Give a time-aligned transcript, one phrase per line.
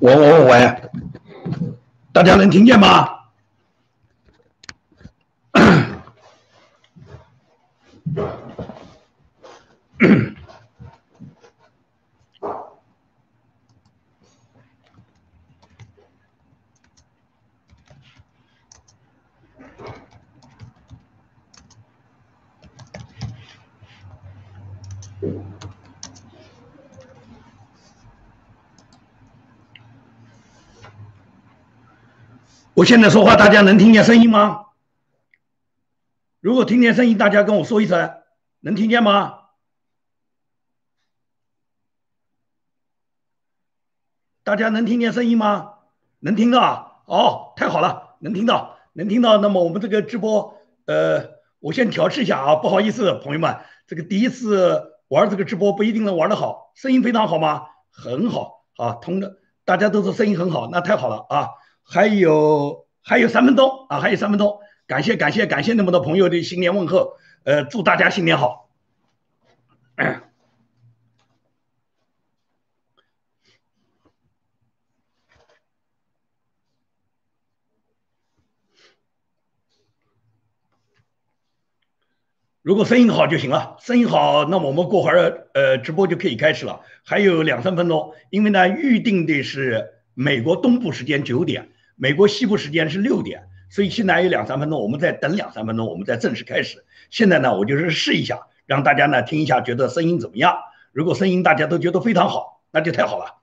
[0.00, 0.90] 喂喂喂喂，
[2.12, 3.08] 大家能听见吗？
[25.18, 25.56] 我
[32.86, 34.66] 现在说话，大家能听见声音吗？
[36.38, 38.22] 如果听见声音，大家跟我说一声，
[38.60, 39.40] 能听见吗？
[44.44, 45.72] 大家能听见声音吗？
[46.20, 46.92] 能听到啊？
[47.06, 49.38] 哦，太好了，能听到，能听到。
[49.38, 57.66] 那么我们这个直播，呃，我先调试一下啊，不好意思，朋友们，这个第一次玩这个直播不一定能玩得好，声音非常好吗？
[57.90, 61.48] 很好啊，通的，大家都说声音很好，那太好了啊。
[61.88, 68.68] 还有还有三分钟啊，还有三分钟，感谢感谢感谢那么多朋友的新年问候，呃，祝大家新年好。
[82.62, 91.70] 如果声音好就行了，声音好，那么我们过会儿呃直播就可以开始了，还有两三分钟，因为呢预定的是美国东部时间九点。
[91.96, 96.84] 美国西部时间是六点，所以现在还有两三分钟，我们再等两三分钟，我们再正式开始。
[97.10, 100.56] 现在呢，我就是试一下，让大家呢听一下，觉得声音怎么样？
[100.92, 103.36] 如果声音大家都觉得非常好，那就太好了。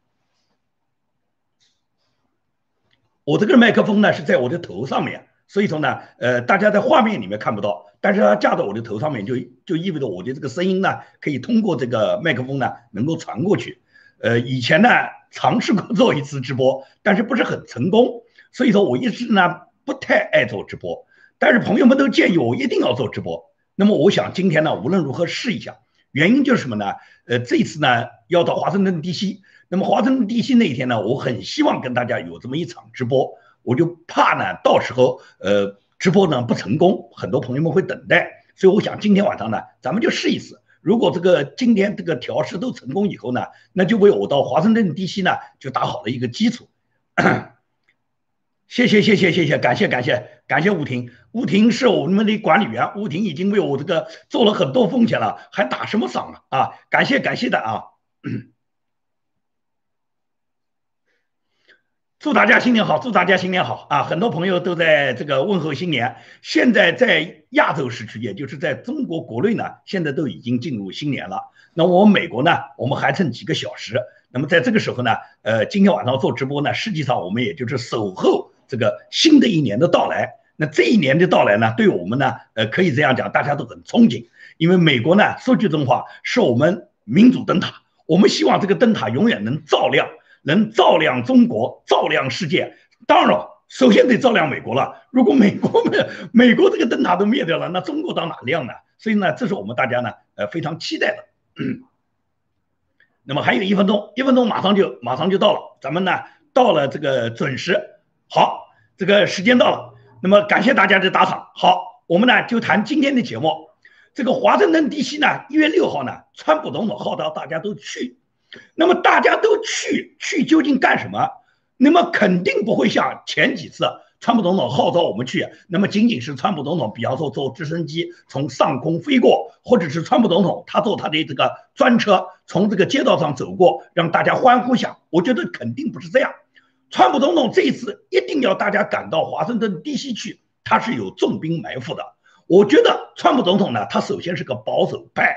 [3.24, 13.82] 我这个麦克风呢是在我的头上面，所以说呢，呃，大家在画面里面看不到，但是它架在我的头上面，就就意味着我的这个声音呢可以通过这个麦克风呢能够传过去。
[14.20, 14.90] 呃，以前呢
[15.32, 18.23] 尝试过做一次直播，但是不是很成功。
[18.54, 19.42] 所以说，我一直呢
[19.84, 21.06] 不太爱做直播，
[21.40, 23.44] 但是朋友们都建议我一定要做直播。
[23.76, 25.80] 那么我想今天呢，无论如何试一下。
[26.12, 26.94] 原因就是什么呢？
[27.26, 38.30] 呃，这次呢要到华盛顿 DC，那么华盛顿 DC 那一天呢，我很希望跟大家有这么一场直播，我就怕呢到时候呃直播呢不成功，很多朋友们会等待。
[38.56, 40.54] 所以我想今天晚上呢，咱们就试一试。
[40.82, 46.70] 如果这个今天这个调试都成功以后呢，那就为我到华盛顿 DC 呢就打好了一个基础。
[48.74, 56.58] 谢谢谢谢谢谢，感谢感谢感谢吴婷，吴婷是我们的管理员，吴婷已经为我这个做了很多奉献了，还打什么赏啊？
[56.58, 57.84] 啊，感谢感谢的啊！
[62.18, 64.02] 祝大家新年好，祝大家新年好啊！
[64.02, 66.16] 很多朋友都在这个问候新年。
[66.42, 71.52] 现在在亚洲时区，也就是在中国国内呢，现在都已经进入新年了。
[71.76, 74.02] 那我们美国呢，我们还剩几个小时。
[74.32, 75.12] 那么在这个时候呢，
[75.44, 78.52] 呃，今天晚上做直播呢，实际上我们也就是守候。
[78.68, 90.08] 这个新的一年的到来，那这一年的到来呢，对我们呢，呃，可以这样讲，大家都很憧憬，因为美国呢，说句真话，是我们民主灯塔，我们希望这个灯塔永远能照亮，
[90.44, 92.76] 能照亮中国，照亮世界。
[93.08, 95.04] 当然了，首先得照亮美国了。
[95.12, 95.98] 如果美国美
[96.50, 98.74] 美国这个灯塔都灭掉了，那中国到哪亮呢？
[98.98, 101.26] 所以呢，这是我们大家呢，呃，非常期待的。
[103.26, 106.20] 那么还有一分钟，一分钟马上就马上就到了，咱们呢
[106.54, 107.90] 到了这个准时。
[108.30, 108.68] 好，
[108.98, 111.50] 这个时间到了，那么感谢大家的打赏。
[111.56, 113.70] 好，我们呢就谈今天的节目。
[114.14, 118.20] 这个华盛顿地区呢，一月六号呢，川普总统号召大家都去。
[118.76, 121.28] 那么大家都去，去究竟干什么？
[121.78, 123.86] 那么肯定不会像前几次
[124.20, 134.98] 川普总统号召我们去，那么仅仅是川普总统，比方说坐直升机从上空飞过，或者是川普总统他坐他的这个专车从这个街道上走过，让大家欢呼响。
[135.10, 136.32] 我觉得肯定不是这样。
[136.94, 142.04] 川普总统这一次一定要大家赶到华盛顿 DC 去，他是有重兵埋伏的。
[142.46, 145.36] 我觉得川普总统呢，他首先是个保守派。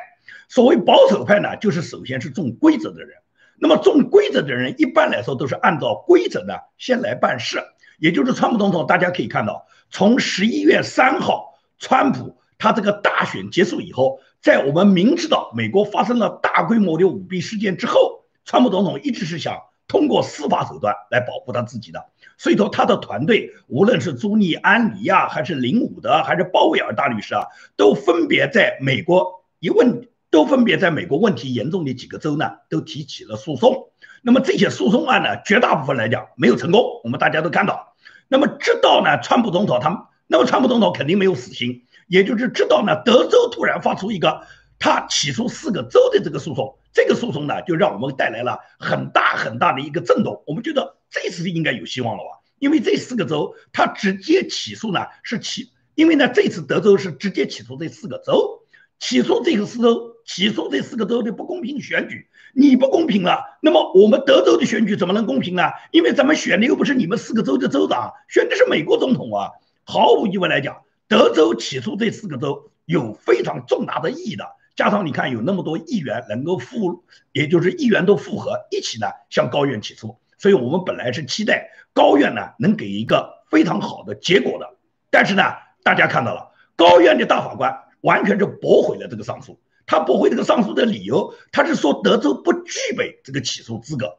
[0.50, 3.16] 所谓保守派呢，就是首先是重规则的人。
[3.58, 7.58] 那么重规则的人一般来说都是按照规则呢先来办事。
[7.98, 19.58] 也就是川普总统，大家可以看到，从十一月三号，川普他这个大选结束以后，在我们明知道美国发生了大规模的舞弊事件之后，川普总统一直是想。
[19.88, 22.06] 通过司法手段来保护他自己的，
[22.36, 27.46] 所以说他的团队，无论是朱利安尼呀，还是林伍德，还是鲍威尔大律师啊，
[27.76, 33.90] 都分别在美国一问，都分别在美国问题严重的几个州呢，都提起了诉讼。
[34.22, 37.94] 那么这些诉讼案呢，绝大部分来讲没有成功，我们大家都看到。
[38.26, 44.42] 那么直到呢，川普总统他，那么川普总统肯定没有死心，也就是知道呢，德州突然发出一个
[44.80, 50.42] 他起诉四个州的这个诉讼，这个诉讼呢就让我们带来了很大很大的一个震动。
[50.46, 52.40] 我们觉得这次应该有希望了吧？
[52.58, 58.62] 因为这四个州他直接起诉呢是起，因为呢这次德州是直接起诉这四个州，
[58.98, 62.28] 起诉这个四州，起诉这四个州的不公平选举。
[62.54, 65.64] 你不公平了，那么我们德州的选举怎么能公平呢？
[65.90, 69.50] 因为咱们选的又不是你们四个州的州长，选的是美国总统啊！
[69.84, 70.78] 毫无疑问来讲，
[71.08, 74.46] 德州起诉这四个州有非常重大的意义的。
[74.76, 77.02] 加上你看，有那么多议员能够复，
[77.32, 84.74] 也就是议员都复合一起呢向高院起诉，所以我们本来是期待高院呢能给一个非常好的结果的。
[85.10, 85.42] 但是呢，
[85.82, 89.58] 大家看到了，高院的大法官完全是驳回了这个上诉。
[89.86, 94.18] 他驳回这个上诉的理由，他是说德州不具备这个起诉资格。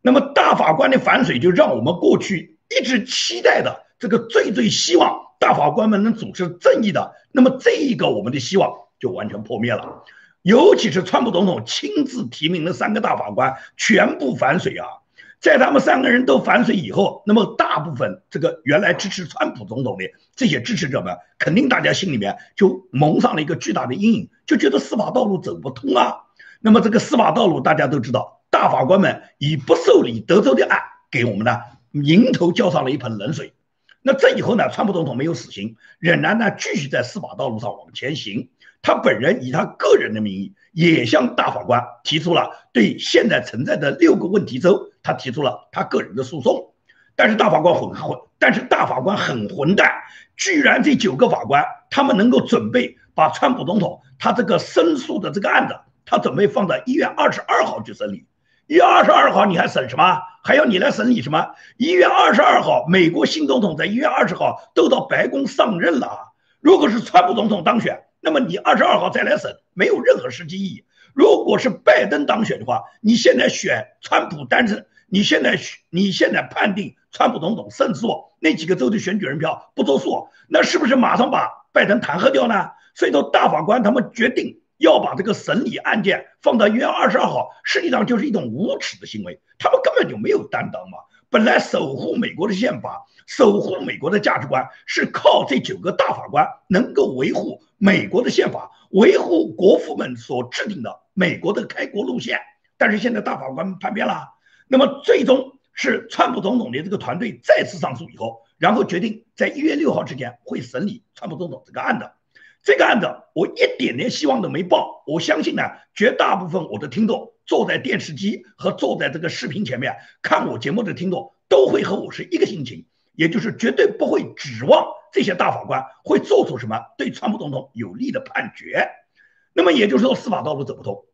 [0.00, 10.04] 那么大法官的反水就让我们过去一直期待的这个最最希望大法官们能主持正义的，那么这一个我们的希望就完全破灭了。
[10.42, 14.86] 尤其是川普总统亲自提名的三个大法官全部反水啊。
[15.40, 20.04] 在他们三个人都反水以后，那么大部分这个原来支持川普总统的
[20.36, 26.24] 这些支持者们，肯定大家心里面就蒙上了一个巨大的阴影，就觉得司法道路走不通啊。
[26.60, 30.78] 那么这个司法道路大家都知道，大法官们以不受理德州的案
[31.10, 31.58] 给我们呢
[31.92, 33.54] 迎头浇上了一盆冷水。
[34.02, 38.48] 那这以后呢，川普总统没有死刑，仍然呢继续在司法道路上往前行。
[38.82, 46.72] 他本人以他个人的名义，也向大法官提出了对现在存在的六个问题州，他提出了他个人的诉讼。
[47.14, 49.92] 但是大法官混混，但是大法官很混蛋，
[50.34, 58.24] 居然这九个法官他们能够准备把川普总统他这个申诉的这个案子，他准备放在一月二十二号去审理。
[58.70, 60.22] 一月二十二号你还审什么？
[60.44, 61.44] 还要你来审理什么？
[61.76, 66.18] 一月二十二号，美国新总统在一月二十号都到白宫上任了啊。
[66.60, 70.84] 如果是川普总统当选，那么你二十二号再来审，没有任何实际意义。
[71.14, 75.58] 如果是拜登当选的话，你现在选川普单身，你现在
[75.90, 82.70] 你现在判定川普总统胜诉，那几个州的选举人票不作数，那是不是马上把拜登弹劾掉呢？
[82.94, 90.96] 所以说，大法官他们决定要把这个审理案件放到一月二十二号，实际上就是一种无耻的行为，他们根本就没有担当嘛。
[91.28, 102.40] 本来守护美国的宪法、守护美国的价值观，是靠这九个大法官能够维护美国的宪法，维护国父们所制定的美国的开国路线。
[102.78, 104.30] 但是现在大法官叛变了，
[104.66, 112.10] 那么最终是川普总统的这个团队再次上诉以后，然后决定在一月六号之前会审理川普总统这个案子。
[112.62, 115.62] 这个案子我一点点希望都没抱，我相信呢，
[115.94, 128.90] 绝大部分我的听众坐在电视机和坐在这个视频前面看我节目的听众都会和我是一个心情，也就是绝对不会指望这些大法官会做出什么对川普总统有利的判决。
[129.54, 131.06] 那么也就是说，司法道路走不通，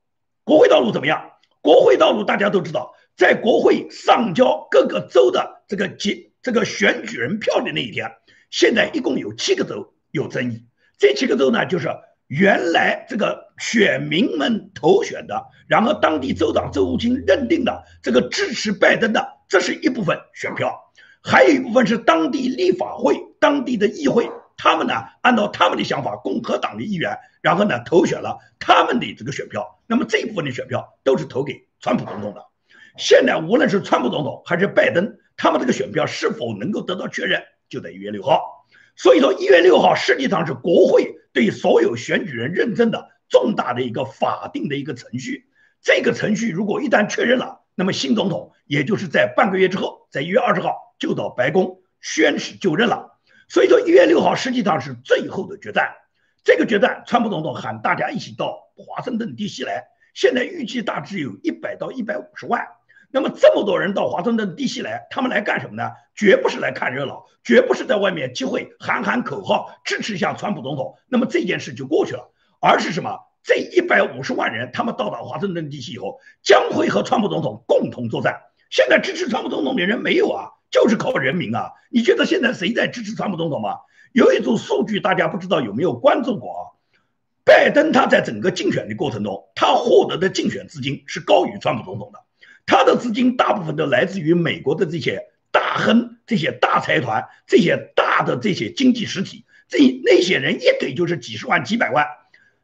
[0.44, 1.30] 国会道路怎么样？
[1.62, 8.12] 国会道路大家都知道，在国会上交各个州的这个结这个选举人票的那一天，
[8.50, 10.66] 现在一共有七个州有争议。
[10.98, 11.88] 这七个州呢，就是
[12.26, 20.74] 原来这个选民们投选的，然后当地州长、州务卿认定的这个支持拜登的，这是一部分选票，
[21.22, 32.42] 还有一部分是当地立法会、当地的议会，他们呢按照他们的想法，共和党的议员，然后呢投选了他们的这个选票，那么这一部分的选票都是投给川普总统的。
[32.96, 38.55] 现在无论是川普总统还是拜登，他们这个选票是否能够得到确认，就在一月六号。
[38.96, 45.50] 所以说，一月六号实际上是国会对所有选举人认证的重大的一个法定的一个程序。
[45.82, 53.20] 这个程序如果一旦确认了，那么新总统也就是在半个月之后，在一月二十号就到白宫宣誓就任了。
[53.48, 55.94] 所以说，一月六号实际上是最后的决战。
[56.42, 59.62] 这个决战，川普总统喊大家一起到华盛顿 D.C.
[59.64, 59.84] 来，
[60.14, 62.66] 现在预计大致有一百到一百五十万。
[63.16, 65.90] 那么这么多人到华盛顿地西来，他们来干什么呢？
[66.14, 72.30] 绝不是来看热闹，绝不是在外面集会喊喊口号支持一下川普总统，那么这件事就过去了。
[72.60, 73.18] 而是什么？
[73.42, 78.38] 这一百五十万人，他们到达华盛顿地西以后，将会和川普总统共同作战。
[78.68, 81.72] 现在支持川普总统的人没有啊，就是靠人民啊。
[81.88, 83.78] 你觉得现在谁在支持川普总统吗？
[84.12, 86.60] 有一组数据，大家不知道有没有关注过啊？
[87.46, 92.25] 拜登他在整个竞选的过程中，他获得的竞选资金是高于川普总统的。
[92.66, 102.04] 他的资金大部分都来自于美国的这些大亨、这些大财团、这些大的这些经济实体，这那些人一给就是几十万、几百万。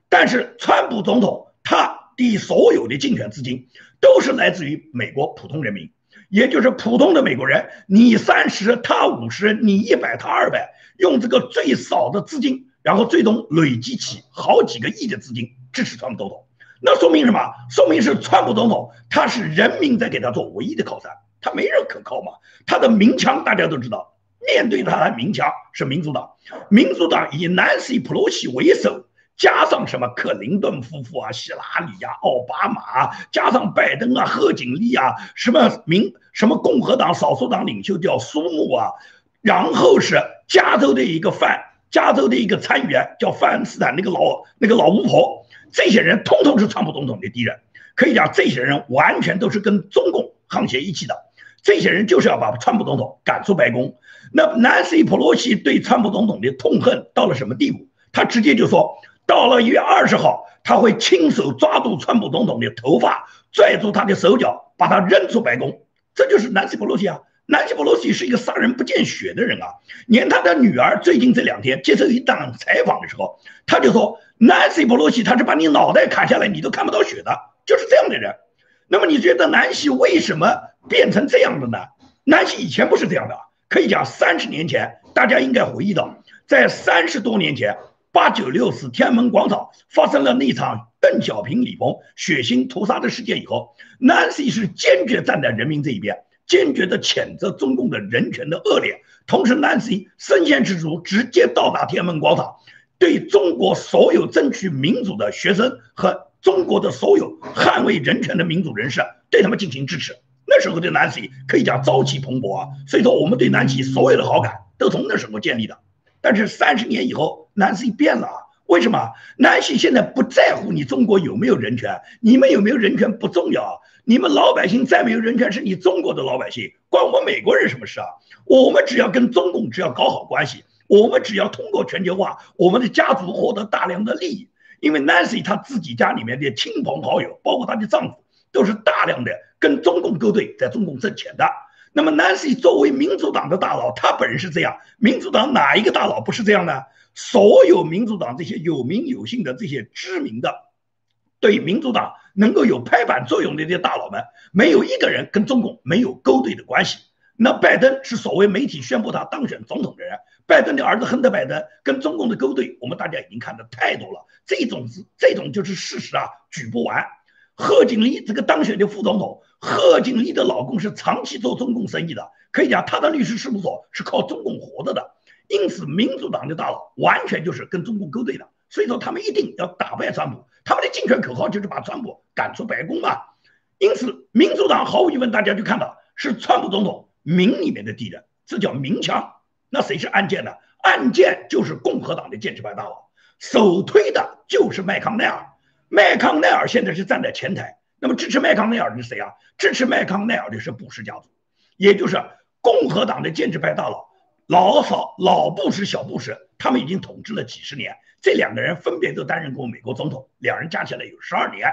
[0.09, 3.69] 但是川普总统他的所有的竞选资金
[4.01, 5.91] 都是来自于美国普通人民，
[6.29, 16.45] 也就是普通的美国人，你三十，他五十，你一百，他二百，用这个最少的资金然后最终累积起好几个亿的资金支持川普总统。
[16.83, 17.39] 那说明什么？
[17.71, 22.33] 说明是川普总统他是人民在给他做唯一的靠山，他没人可靠嘛。
[22.67, 24.15] 他的民强大家都知道，
[24.47, 26.31] 面对他的民强是民主党，
[26.69, 29.07] 民主党以南希·普洛西为首。
[29.35, 38.93] 加上什么克林顿夫妇啊、希拉里啊、奥巴马，加上拜登啊、贺锦丽啊，什么民什么共和党少数党领袖叫苏穆啊，
[39.41, 41.59] 然后是加州的一个范，
[41.91, 45.42] 加州的一个参议员叫范斯坦，那个老那个老巫婆，
[45.73, 47.59] 这些人通通是川普总统的敌人，
[47.95, 51.17] 可以讲这些人完全都是跟中共沆瀣一气的，
[51.63, 53.97] 这些人就是要把川普总统赶出白宫。
[54.33, 57.89] 那南希·普洛西对川普总统的痛恨到了什么地步？
[58.13, 58.99] 他直接就说。
[59.25, 65.81] 到了一月二十号，他会亲手抓住川普总统的头发，拽住他的手脚，把他扔出白宫。
[66.13, 67.21] 这就是南希·普洛西啊！
[67.47, 69.67] 南希·普洛西是一个杀人不见血的人啊！
[70.07, 78.35] 连他的女儿最近这两天接受一档采访的时候，他就说：“南希·普洛西他是把你脑袋砍下来，你都看不到血的，就是这样的人。”
[78.89, 80.47] 那么你觉得南希为什么
[80.89, 81.79] 变成这样的呢？
[82.25, 83.37] 南希以前不是这样的，
[83.69, 87.77] 可以讲三十年前，大家应该回忆到，在三十多年前。
[88.15, 96.19] 八九六四天安门广场发生了那场邓小平、李鹏血腥屠杀的事件以后南希是坚决站在人民这一边，
[96.53, 99.01] 坚决的谴责中共的人权的恶劣。
[99.27, 102.57] 同时，Nancy 身先士卒，直接到达天安门广场，
[102.99, 110.15] 对中国所有争取民主的学生和中国的所有捍卫人权的民主人士，对他们进行支持。
[110.47, 115.79] 那时候的 Nancy 可以讲朝气蓬勃啊，所以说我们对 Nancy 所有的好感都从那时候建立的。
[116.21, 118.52] 但是三十年以后，南希变了啊。
[118.73, 119.13] 为什么？
[119.37, 123.83] 南希现在不在乎你中国有没有人权，你们有没有人权不重要。
[124.05, 128.07] 你们老百姓再没有人权，是你中国的老百姓，关我们美国人什么事啊？
[128.47, 134.49] 我们只要跟中共只要搞好关系，我们只要通过全球化，我们的家族获得大量的利益。
[134.81, 141.45] 因为 Nancy 她自己家里面的亲朋好友，包括她的丈夫，都是大量的跟中共勾兑，在中共挣钱的。
[141.93, 144.79] 那么，Nancy 作为民主党的大佬，他本人是这样。
[144.97, 146.85] 民主党哪一个大佬不是这样呢？
[147.15, 150.55] 所有民主党这些有名有姓的这些知名的，
[151.41, 156.99] 对民主党能够有拍板作用的这些大佬们，没有一个人跟中共没有勾兑的关系。
[157.35, 164.27] 那拜登是所谓媒体宣布他当选总统的人，拜登的儿子亨特·拜登跟中共的勾兑，我们大家已经看的太多了。
[164.47, 167.05] 这种是这种就是事实啊，举不完。
[167.55, 175.15] 贺锦丽这个当选的副总统，贺锦丽的老公是长期做中共生意的，可以讲他的律师事务所是靠中共活着的，
[175.53, 183.21] 因此民主党的大佬完全就是跟中共勾兑的，所以说他们一定要打败川普，他们的竞选口号就是把川普赶出白宫嘛。
[183.77, 189.35] 因此，民主党毫无疑问，大家就看到是川普总统民里面的敌人，这叫民枪。
[189.69, 190.53] 那谁是暗箭呢？
[190.79, 195.47] 暗箭就是共和党的建制派大佬，首推的就是麦康奈尔。
[195.89, 199.33] 麦康奈尔现在是站在前台，那么支持麦康奈尔的是谁啊？
[199.59, 201.29] 支持麦康奈尔的是布什家族，
[201.77, 202.17] 也就是
[202.63, 204.09] 共和党的建制派大佬，
[204.53, 207.97] 老少老布什、小布什，他们已经统治了几十年。
[208.21, 211.71] 这两个人分别都担任过美国总统，两人加起来有十二年，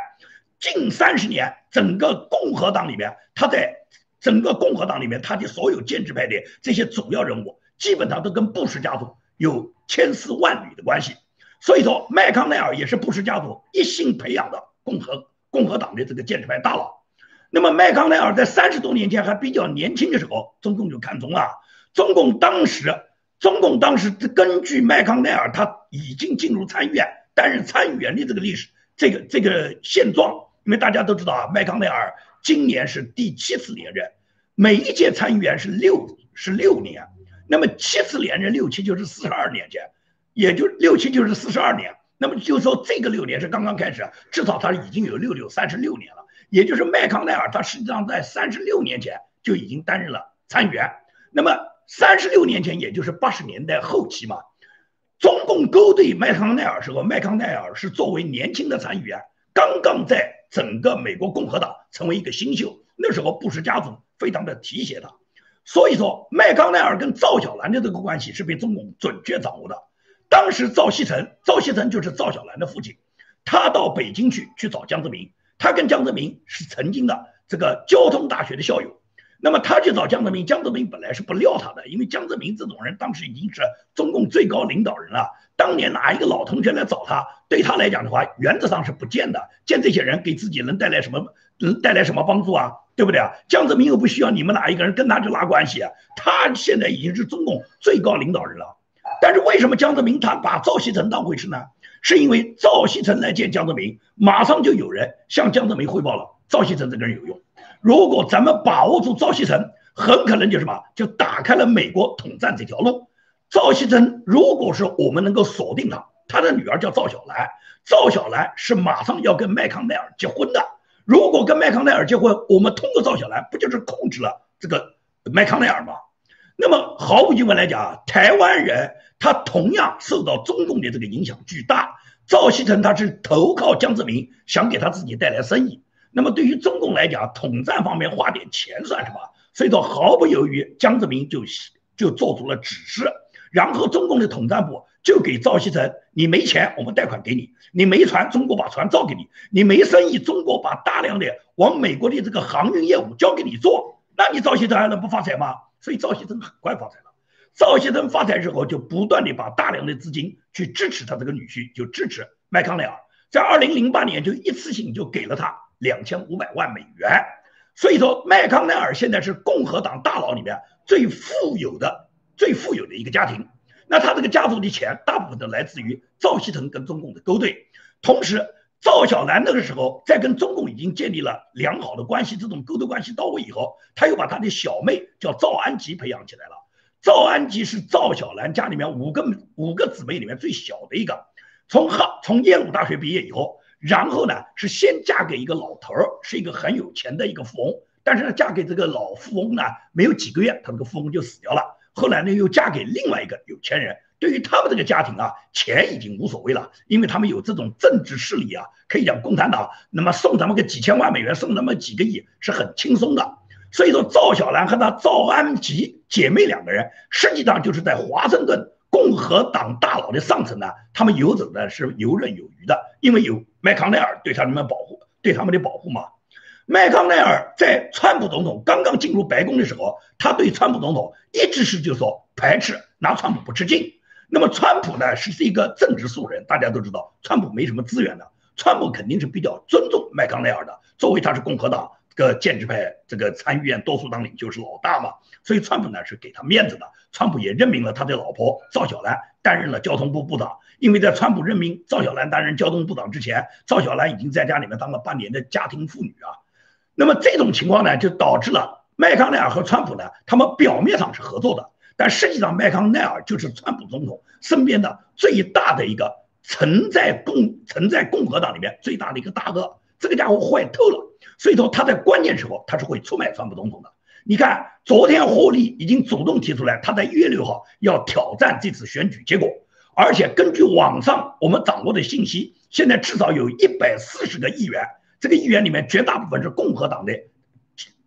[0.61, 3.75] 近三十年，整个共和党里面，他在
[4.21, 11.17] 整个共和党里面，他的所有建制派的这些主要人物，基本上都跟布什家族有千丝万缕的关系。
[11.59, 17.03] 所以说，麦康奈尔也是布什家族一心培养的共和共和党的这个建制派大佬。
[17.49, 21.59] 那么，麦康奈尔在三十多年前还比较年轻的时候，中共就看中了。
[21.93, 22.93] 中共当时，
[23.39, 30.33] 中共当时根据麦康奈尔他已经进入参议院担任参议员的这个历史，这个这个现状，
[30.65, 34.11] 因为大家都知道啊，麦康奈尔今年是第七次连任，
[34.55, 37.07] 每一届参议员是六是六年，
[37.47, 39.89] 那么七次连任六七就是四十二年前。
[40.33, 46.23] 也就六七就是四十二年，那么就说这个六年是刚刚开始，至少他已经有六六三十六年了。
[46.49, 50.91] 也就是麦康奈尔，他实际上在三十六年前就已经担任了参议员。
[51.31, 51.57] 那么
[51.91, 54.37] 三十六年前，也就是八十年代后期嘛，
[55.17, 59.19] 中共勾兑麦康奈尔时候，麦康奈尔是作为年轻的参议员，
[59.55, 62.77] 刚刚在整个美国共和党成为一个新秀。
[62.95, 65.15] 那时候布什家族非常的提携他，
[65.65, 69.75] 所以说麦康奈尔跟赵小兰的这个关系是被中共准确掌握的。
[70.29, 72.97] 当时赵锡成，赵锡成就是赵小兰的父亲，
[73.45, 78.98] 他到北京去去找江泽民，他跟江泽民是曾经的这个交通大学的校友，
[79.41, 83.61] 那么他去找江泽民，江泽民本来是不料他的，因为江泽民这种人当时已经是
[83.95, 92.73] 中共最高领导人了，当年哪一个老同学来找他，对他来讲的话，原则上是不见的，见这些人给自己能带来什么，能带来什么帮助啊？
[92.97, 93.31] 对不对啊？
[93.47, 98.77] 江泽民又不需要你们哪一个人跟他去拉关系啊，他现在已经是中共最高领导人了。
[99.21, 101.63] 但是为什么江泽民他把赵锡成当回事呢？
[102.01, 107.41] 是因为赵锡成来见江泽民，马上就有人向江泽民汇报了，赵锡成这个人有用。
[107.81, 113.07] 如果咱们把握住赵锡成，很可能就什么，就打开了美国统战这条路。
[113.49, 117.49] 赵锡成，如果是我们能够锁定他，他的女儿叫赵小兰，
[117.85, 120.63] 赵小兰是马上要跟麦康奈尔结婚的。
[121.05, 124.95] 如果跟麦康奈尔结婚，我们通过赵小兰，不就是控制了这个
[125.31, 125.93] 麦康奈尔吗？
[126.55, 131.95] 那么毫无疑问来讲，台湾人他同样受到中共的这个影响巨大。
[132.27, 135.81] 赵锡成他是投靠江泽民，想给他自己带来生意。
[136.11, 139.19] 那么对于中共来讲，统战方面花点钱算什么？
[139.53, 141.43] 所以说毫不犹豫，江泽民就
[141.97, 143.11] 就做出了指示。
[143.51, 151.25] 然后中共的统战部就给赵锡成，你没钱，我们贷款给你；你没船，中国把船造给你；你没生意，中国把大量的
[151.55, 154.03] 往美国的这个航运业务交给你做。
[154.15, 155.55] 那你赵锡成还能不发财吗？
[155.81, 157.05] 所以赵锡成很快发财了。
[157.55, 162.95] 赵锡成发财之后，就不断的把大量的资金去支持他这个女婿，就支持麦康奈尔。
[163.31, 167.25] 在二零零八年，就一次性就给了他两千五百万美元。
[167.73, 172.07] 所以说，麦康奈尔现在是共和党大佬里面最富有的。
[172.37, 173.49] 最富有的一个家庭，
[173.85, 177.67] 那他这个家族的钱大部分都来自于赵锡成跟中共的勾兑。
[178.01, 178.47] 同时，
[178.79, 186.53] 赵小兰那个时候在跟中共已经建立了良好的关系，这种勾兑关系到位以后，他又把他的小妹叫赵安吉培养起来了。
[187.01, 191.25] 赵安吉是赵小兰家里面五个五个姊妹里面最小的一个，
[191.67, 201.77] 从哈从耶鲁大学毕业以后，然后呢是先嫁给一个老头儿，是一个很有钱的一个富翁，但是呢嫁给这个老富翁呢没有几个月，他这个富翁就死掉了。
[201.93, 203.97] 后来呢，又嫁给另外一个有钱人。
[204.19, 213.37] 对于他们这个家庭啊，钱已经无所谓了，因为他们有这种政治势力啊，可以讲共产党那么送他们个几千万美元，送他们几个亿是很轻松的。
[213.71, 226.05] 所以说，赵小兰和她赵安吉姐妹两个人，实际上就是在华盛顿共和党大佬的上层呢，他们游走的是游刃有余的，因为有麦康奈尔对他们的保护，对他们的保护嘛。
[226.65, 233.93] 麦康奈尔在川普总统刚刚进入白宫的时候，他对川普总统一直是就说排斥，拿川普不吃劲。
[234.29, 246.85] 那么川普呢是一个政治素人，大家都知道，川普没什么资源的，川普肯定是比较尊重麦康奈尔的，作为他是共和党这个建制派这个参议院多数党领袖是老大嘛，所以川普呢是给他面子的。
[247.11, 256.33] 川普也任命了他的老婆赵小兰担任了交通部部长，因为在川普任命赵小兰担任交通部长之前，赵小兰已经在家里面当了半年的家庭妇女啊。
[256.95, 271.05] 那么这种情况呢，就导致了麦康奈尔和川普呢，他们表面上是合作的，但实际上麦康奈尔就是川普总统身边的最大的一个存在共存在共和党里面最大的一个大鳄，这个家伙坏透了。
[271.37, 273.91] 所以说他在关键时候他是会出卖川普总统的。
[274.25, 279.49] 你看，昨天霍利已经主动提出来，他在一月六号要挑战这次选举结果，
[279.99, 284.81] 而且根据网上我们掌握的信息，现在至少有一百四十个议员。
[285.19, 287.11] 这个议员里面绝大部分是共和党的，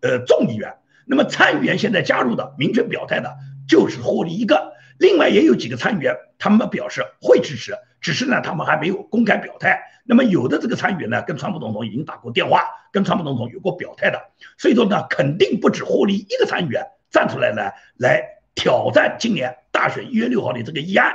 [0.00, 0.74] 呃，众议员。
[1.04, 3.36] 那么参议员现在加入的、明确表态的，
[3.68, 4.72] 就是霍利一个。
[4.96, 9.78] 另外也有几个参议员，他们表示会支持，只是呢，他们还没有公开表态。
[10.06, 14.18] 那么有的这个参议员呢，跟川普总统已经打过电话，跟川普总统有过表态的。
[14.56, 18.24] 所以说呢，肯定不止霍利一个参议员站出来呢，来
[18.54, 21.12] 挑战今年大选一月六号的这个议案。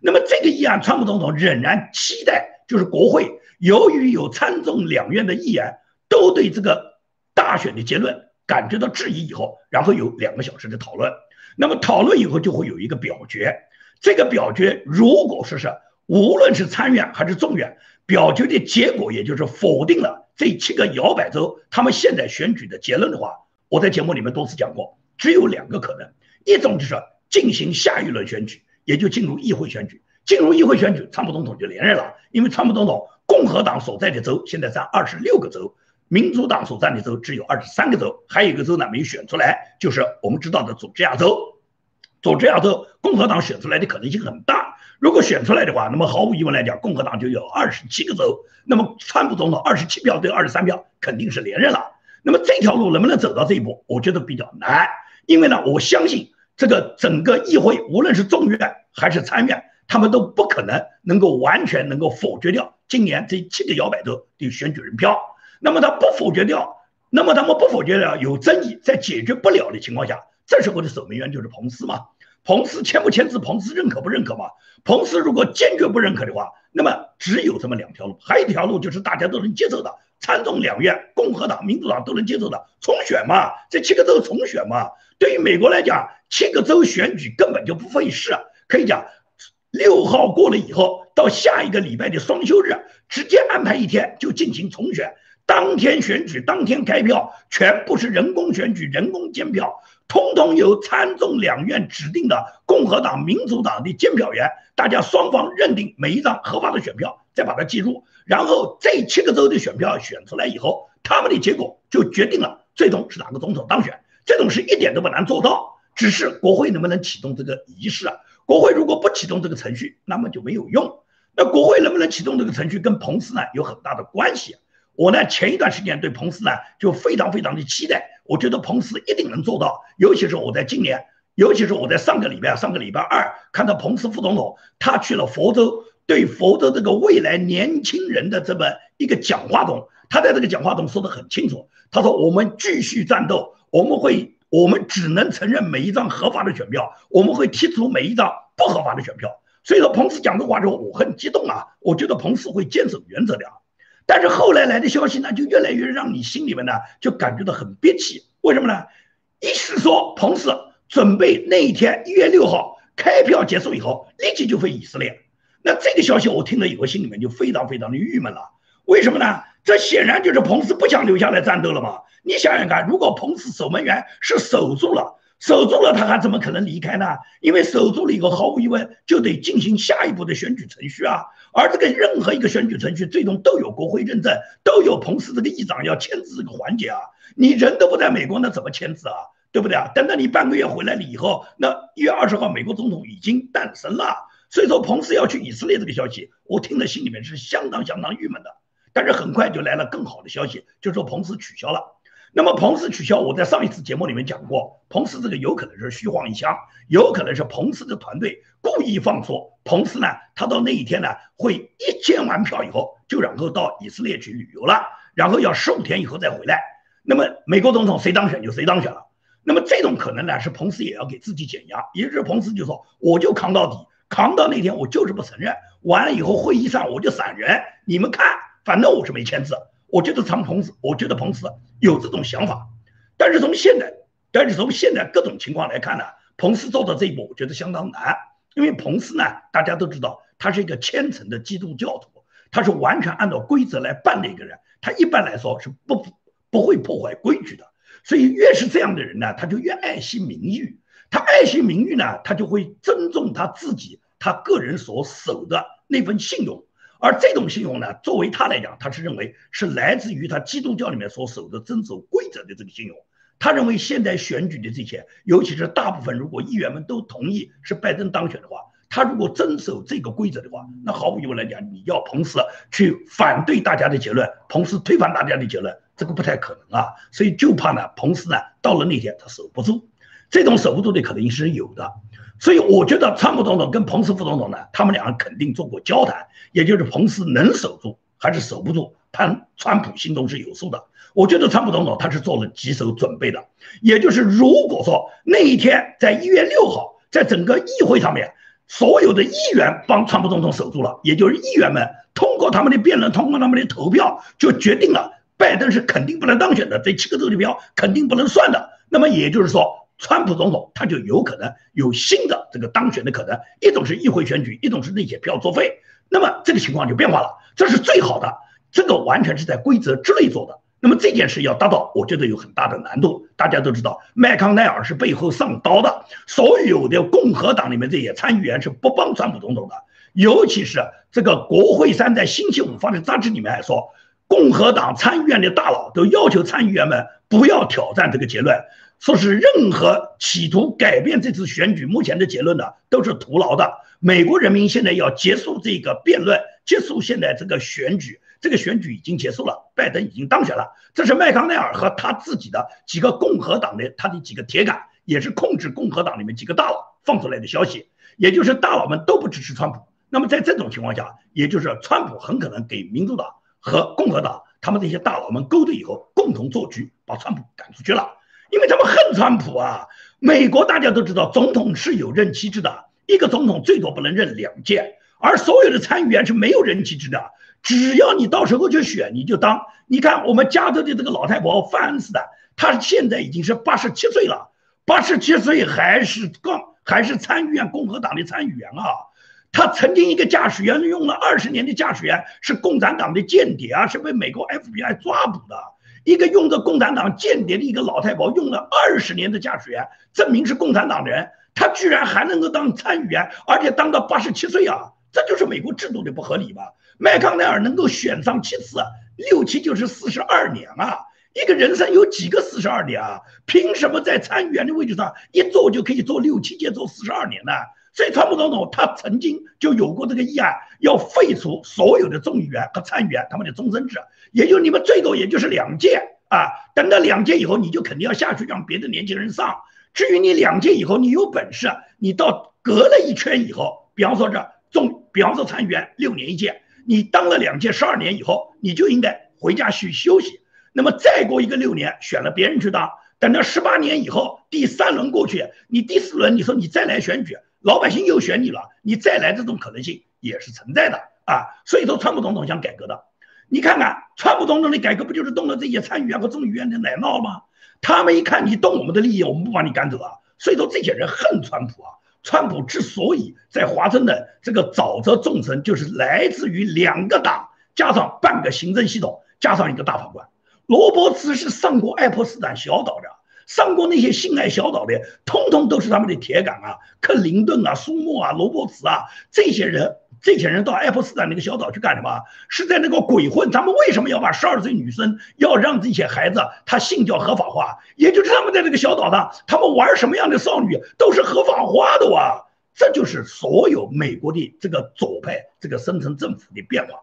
[0.00, 3.40] 那么这个议案，川普总统仍然期待，就是国会。
[3.58, 7.00] 由于有参众两院的议员都对这个
[7.34, 11.12] 大选的结论感觉到质疑，以后，然后有两个小时的讨论，
[11.56, 13.56] 那么讨论以后就会有一个表决。
[14.00, 15.68] 这个表决如果说是
[16.06, 23.32] 无论是参院还是众院，表决的结果也就是否定了这七个摇摆州他们现在选举的结论的话，
[23.68, 26.12] 我在节目里面多次讲过，只有两个可能，
[26.44, 26.94] 一种就是
[27.28, 30.02] 进行下一轮选举，也就进入议会选举。
[30.24, 33.06] 进入议会选举，川普总统就连任了，因为川普总统。
[33.30, 35.74] 共和党所在的州现在占二十六个州，
[36.08, 41.36] 民主党所占的州只有二十三个州，还有一个州呢没有选出来，就是我们知道的佐治亚州。
[42.22, 51.84] 佐治亚州共和党选出来的可能性很大，如果选出来的话，那么毫无疑问来讲，共和党就有二十七个州，那么川普总统二十七票对二十三票肯定是连任了。
[52.22, 54.88] 那么这条路能不能走到这一步，我觉得比较难，
[55.26, 58.58] 因为呢，我相信这个整个议会，无论是众院
[58.92, 59.64] 还是参院。
[59.90, 65.18] 他们都不可能能够完全能够否决掉今年这七个摇摆州的选举人票。
[65.60, 66.76] 那么他不否决掉，
[67.08, 72.08] 那么他们不否决掉有争议，在解决不了的情况下，这时候的守门员就是彭斯嘛？
[72.44, 73.38] 彭斯签不签字？
[73.38, 74.50] 彭斯认可不认可嘛？
[74.84, 83.52] 彭斯如果坚决不认可的话，那么只有这么两条路，还有一条路就是大家都能接受的，参众两院，共和党、民主党都能接受的重选嘛？
[83.70, 84.90] 这七个州重选嘛？
[85.18, 88.36] 对于美国来讲，七个州选举根本就不费事，
[88.68, 89.06] 可以讲。
[89.70, 92.74] 六号过了以后，到下一个礼拜的双休日，
[93.08, 95.14] 直接安排一天就进行重选。
[95.44, 114.00] 当天选举，当天开票，全部是人工选举、人工监票，通通由参众两院指定的共和党、民主党的监票员，大家双方认定每一张合法的选票，再把它计入，然后这七个州的选票选出来以后，他们的结果就决定了最终是哪个总统当选。
[114.24, 118.14] 这种事一点都不难做到，只是国会能不能启动这个仪式啊？
[118.46, 121.00] 国会如果不启动这个程序，那么就没有用。
[121.36, 124.54] 那国会能不能启动这个程序，跟彭斯呢有很大的关系。
[124.94, 129.80] 我呢，前一段时间对彭斯呢就非常非常的期待，我觉得彭斯一定能做到。
[129.96, 138.66] 尤其是我在今年，尤其是我在上个礼拜、上个礼拜二看到彭斯副总统他去了佛州，对佛州这个未来年轻人的这么
[138.98, 149.40] 一个讲话中，他在这个讲话中说的很清楚，他说我们继续战斗，我们会，我们只能承认每一张合法的选票，我们会剔除每一张不合法的选票。
[149.64, 153.52] 所以说，彭斯讲这话之后，我很激动啊，我觉得彭斯会坚守原则的啊。
[154.06, 158.22] 但是后来来的消息呢，就越来越让你心里面呢就感觉到很憋气。
[158.40, 158.84] 为什么呢？
[159.40, 160.50] 一是说彭斯
[160.88, 165.20] 准备那一天一月六号开票结束以后，立即就飞以色列。
[165.62, 168.52] 那这个消息我听了以后，心里面就非常非常的郁闷了。
[168.86, 169.42] 为什么呢？
[169.64, 172.00] 这显然就是彭斯不想留下来战斗了嘛。
[172.22, 175.16] 你想想看，如果彭斯守门员是守住了。
[175.40, 177.06] 守住了，他还怎么可能离开呢？
[177.40, 181.26] 因为守住了以后，毫无疑问就得进行下一步的选举程序啊。
[181.52, 186.98] 而这个任何一个选举程序，最终都有国会认证，都有彭斯这个议长要签字这个环节啊。
[187.36, 189.14] 你人都不在美国，那怎么签字啊？
[189.52, 189.88] 对不对啊？
[189.94, 194.26] 等到你半个月回来了以后，那一月二十号，美国总统已经诞生了。
[194.50, 198.50] 所以说，彭斯要去以色列这个消息，我听了心里面是相当相当郁闷的。
[198.98, 202.00] 但是很快就来了更好的消息，就说彭斯取消了。
[202.32, 206.52] 那么彭斯取消，我在上一次节目里面讲过，彭斯这个有可能是虚晃一枪，
[206.88, 209.56] 有可能是彭斯的团队故意放错。
[209.62, 214.82] 彭斯呢，他到那一天呢，会一监完票以后，就然后到以色列去旅游了，
[215.14, 216.60] 然后要十五天以后再回来。
[217.04, 219.06] 那么美国总统谁当选就谁当选了。
[219.44, 228.26] 那么这种可能呢，是彭斯也要给自己减压，也就是彭斯就说，我就扛到底，扛到那天我就是不承认，完了以后会议上我就闪人，你们看，
[228.68, 229.56] 反正我是没签字。
[229.86, 231.50] 我觉得长彭斯，我觉得彭斯
[231.80, 232.68] 有这种想法，
[233.16, 233.94] 但是从现在，
[234.30, 236.04] 但是从现在各种情况来看呢，
[236.36, 238.14] 彭斯做到这一步，我觉得相当难，
[238.54, 242.10] 因为彭斯呢，大家都知道，他是一个虔诚的基督教徒，
[242.50, 246.04] 他是完全按照规则来办的一个人，他一般来说是不
[246.50, 247.64] 不会破坏规矩的，
[248.04, 250.78] 所以越是这样的人呢，他就越爱惜名誉，
[251.08, 256.66] 他爱惜名誉呢，他就会尊重他自己他个人所守的那份信用。
[257.00, 262.96] 而这种信用呢，作为他来讲，他是认为是来自于他基督教里面所守的遵守规则的这个信用。
[263.38, 268.58] 他认为现在选举的这些，尤其是大部分如果议员们都同意是拜登当选的话，
[268.88, 272.40] 他如果遵守这个规则的话，那毫无疑问来讲，你要彭斯
[272.72, 276.88] 去反对大家的结论，彭斯推翻大家的结论，这个不太可能啊。
[277.12, 279.88] 所以就怕呢，彭斯呢到了那天他守不住，
[280.30, 281.92] 这种守不住的可能性是有的。
[282.40, 290.84] 所以我觉得，川普总统跟彭斯副总统呢，他们两个肯定做过交谈，也就是彭斯能守住还是守不住，潘川普心中是有数的。
[291.14, 293.44] 我觉得川普总统他是做了几手准备的，
[293.82, 298.32] 也就是如果说那一天在一月六号，在整个议会上面，
[298.68, 308.70] 所有的议员帮川普总统守住了，也就是议员们通过他们的辩论，通过他们的投票，就决定了拜登是肯定不能当选的，这七个州的票肯定不能算的。
[308.88, 309.87] 那么也就是说。
[309.98, 318.32] 川普总统他就有可能有新的这个当选的可能，一种是议会选举，一种是那些票作废，那么这个情况就变化了，这是最好的，
[318.70, 320.58] 这个完全是在规则之内做的。
[320.80, 323.26] 那么这件事要达到，我觉得有很大的难度。
[323.34, 329.74] 大家都知道，麦康奈尔是背后上刀的，所有的共和党里面这些参议员是不帮川普总统的，
[330.12, 330.78] 尤其是
[331.10, 333.90] 这个国会山在星期五发的杂志里面还说，
[334.28, 338.56] 共和党参议院的大佬都要求参议员们不要挑战这个结论。
[338.98, 343.72] 说是任何企图改变这次选举目前的结论的都是徒劳的。
[344.00, 350.72] 美国人民现在要结束这个辩论，结束现在这个选举，这个选举已经结束了，拜登已经当选了。
[350.94, 359.80] 这是麦康奈尔和他自己的几个共和党的他的几个铁杆，也是控制共和党里面几个大佬放出来的消息，也就是大佬们都不支持川普。
[360.10, 363.28] 那么在这种情况下，也就是川普很可能给民主党
[363.60, 368.17] 和共和党他们这些大佬们勾兑以后，共同做局，把川普赶出去了。
[368.50, 369.86] 因为他们恨川普啊！
[370.18, 377.30] 美国大家都知道，总统是有任期制的，一个总统最多不能任两届，而所有的参议员是没有任期制的。
[377.62, 379.60] 只要你到时候去选，你就当。
[379.86, 382.20] 你看我们加州的这个老太婆范恩斯的，
[382.56, 384.50] 她现在已经是八十七岁了，
[384.84, 389.06] 八十七岁还是刚还是参议院共和党的参议员啊。
[389.50, 395.56] 他曾经一个驾驶员用了二十年的驾驶员是共产党的间谍啊，是被美国 FBI 抓捕的。
[396.04, 404.92] 一个用着共产党间谍的一个老太婆用了二十年的驾驶员，证明是共产党的人，他居然还能够当参议员，而且当到八十七岁啊！
[405.10, 406.74] 这就是美国制度的不合理吧？
[406.98, 408.80] 麦康奈尔能够选上七次，
[409.16, 410.98] 六七就是四十二年啊！
[411.34, 413.20] 一个人生有几个四十二年啊？
[413.46, 417.52] 凭什么在参议员的位置上一坐就可以坐六七届，坐四十二年呢？
[418.06, 423.98] 以川普总统他曾经就有过这个议案，要废除所有的众议员和参议员他们的终身制，
[424.32, 426.46] 也就你们最多也就是两届啊。
[426.74, 429.56] 等到两届以后，你就肯定要下去让别的年轻人上。
[429.94, 440.40] 至于你两届以后，你有本事，你到隔了一圈以后，比方说这众，比方说参议员六年一届，你当了两届十二年以后，你就应该回家去休息。
[440.72, 447.36] 那么再过一个六年，选了别人去当，等到十八年以后，第三轮过去，你第四轮你说你再来选举。
[447.60, 451.46] 老百姓又选你了，你再来这种可能性也是存在的啊。
[451.64, 453.04] 所以说，川普总统想改革的，
[453.48, 457.42] 你看看川普总统的改革不就是动了这些参议员和众议员的奶酪吗？
[457.80, 460.12] 他们一看你动我们的利益，我们不把你赶走啊。
[460.38, 461.90] 所以说，这些人恨川普啊。
[462.24, 470.28] 川普之所以在华盛顿这个沼泽众生，就是来自于两个党加上半个行政系统加上一个大法官。
[470.66, 473.08] 罗伯茨是上过爱泼斯坦小岛的。
[473.48, 482.20] 上过那些性爱小岛的，通通都是他们的铁杆啊，克林顿啊、苏莫啊、罗伯茨啊，这些人，这些人到爱泼斯坦那个小岛去干什么？
[482.50, 483.50] 是在那个鬼混。
[483.50, 487.78] 他们为什么要把十二岁女生要让这些孩子他性教合法化？
[487.96, 492.44] 也就是他们在这个小岛上，他们玩什么样的少女都是合法化的哇！
[492.74, 497.00] 这就是所有美国的这个左派这个深层政府的变化。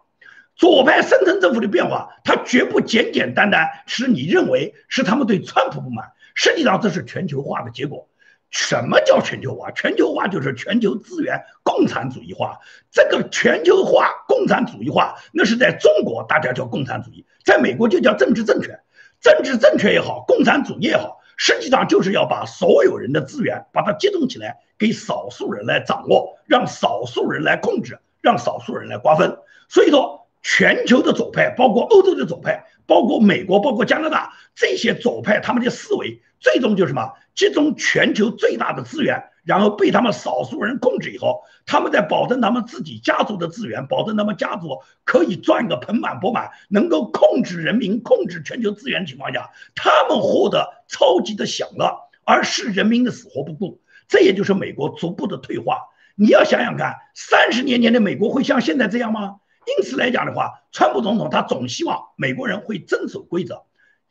[0.54, 6.12] 左派深层政府的变化，它绝不简简单单是你认为是他们对川普不满。
[6.36, 8.08] 实际上这是全球化的结果。
[8.50, 9.72] 什么叫全球化？
[9.72, 12.58] 全球化就是全球资源共产主义化。
[12.92, 18.78] 这个全球化共产主义化，那是在中国大家叫共产主义，在美国就叫政治政权。
[19.20, 29.38] 政治政权也好，共产主义也好，实际上就是要把所有人的资源把它集中起来，给少数人来掌握，让少数人来控制，让少数人来瓜分。
[29.68, 36.22] 所以说，全球的左派，包括欧洲的左派，包括美国，包括加拿大这些左派，他们的思维。
[36.38, 37.12] 最终就是什么？
[37.34, 53.80] 集中全球最大的资源，然后被他们少数人控制以后，他们在保证他们自己家族的资源，保证他们家族可以赚个盆满钵满，能够控制人民、控制全球资源情况下，他们获得超级的享乐，而是人民的死活不顾。
[54.08, 55.78] 这也就是美国逐步的退化。
[56.16, 59.36] 你要想想看，三十年前的美国会像现在这样吗？
[59.66, 63.64] 因此来讲的话，川普总统他总希望美国人会遵守规则，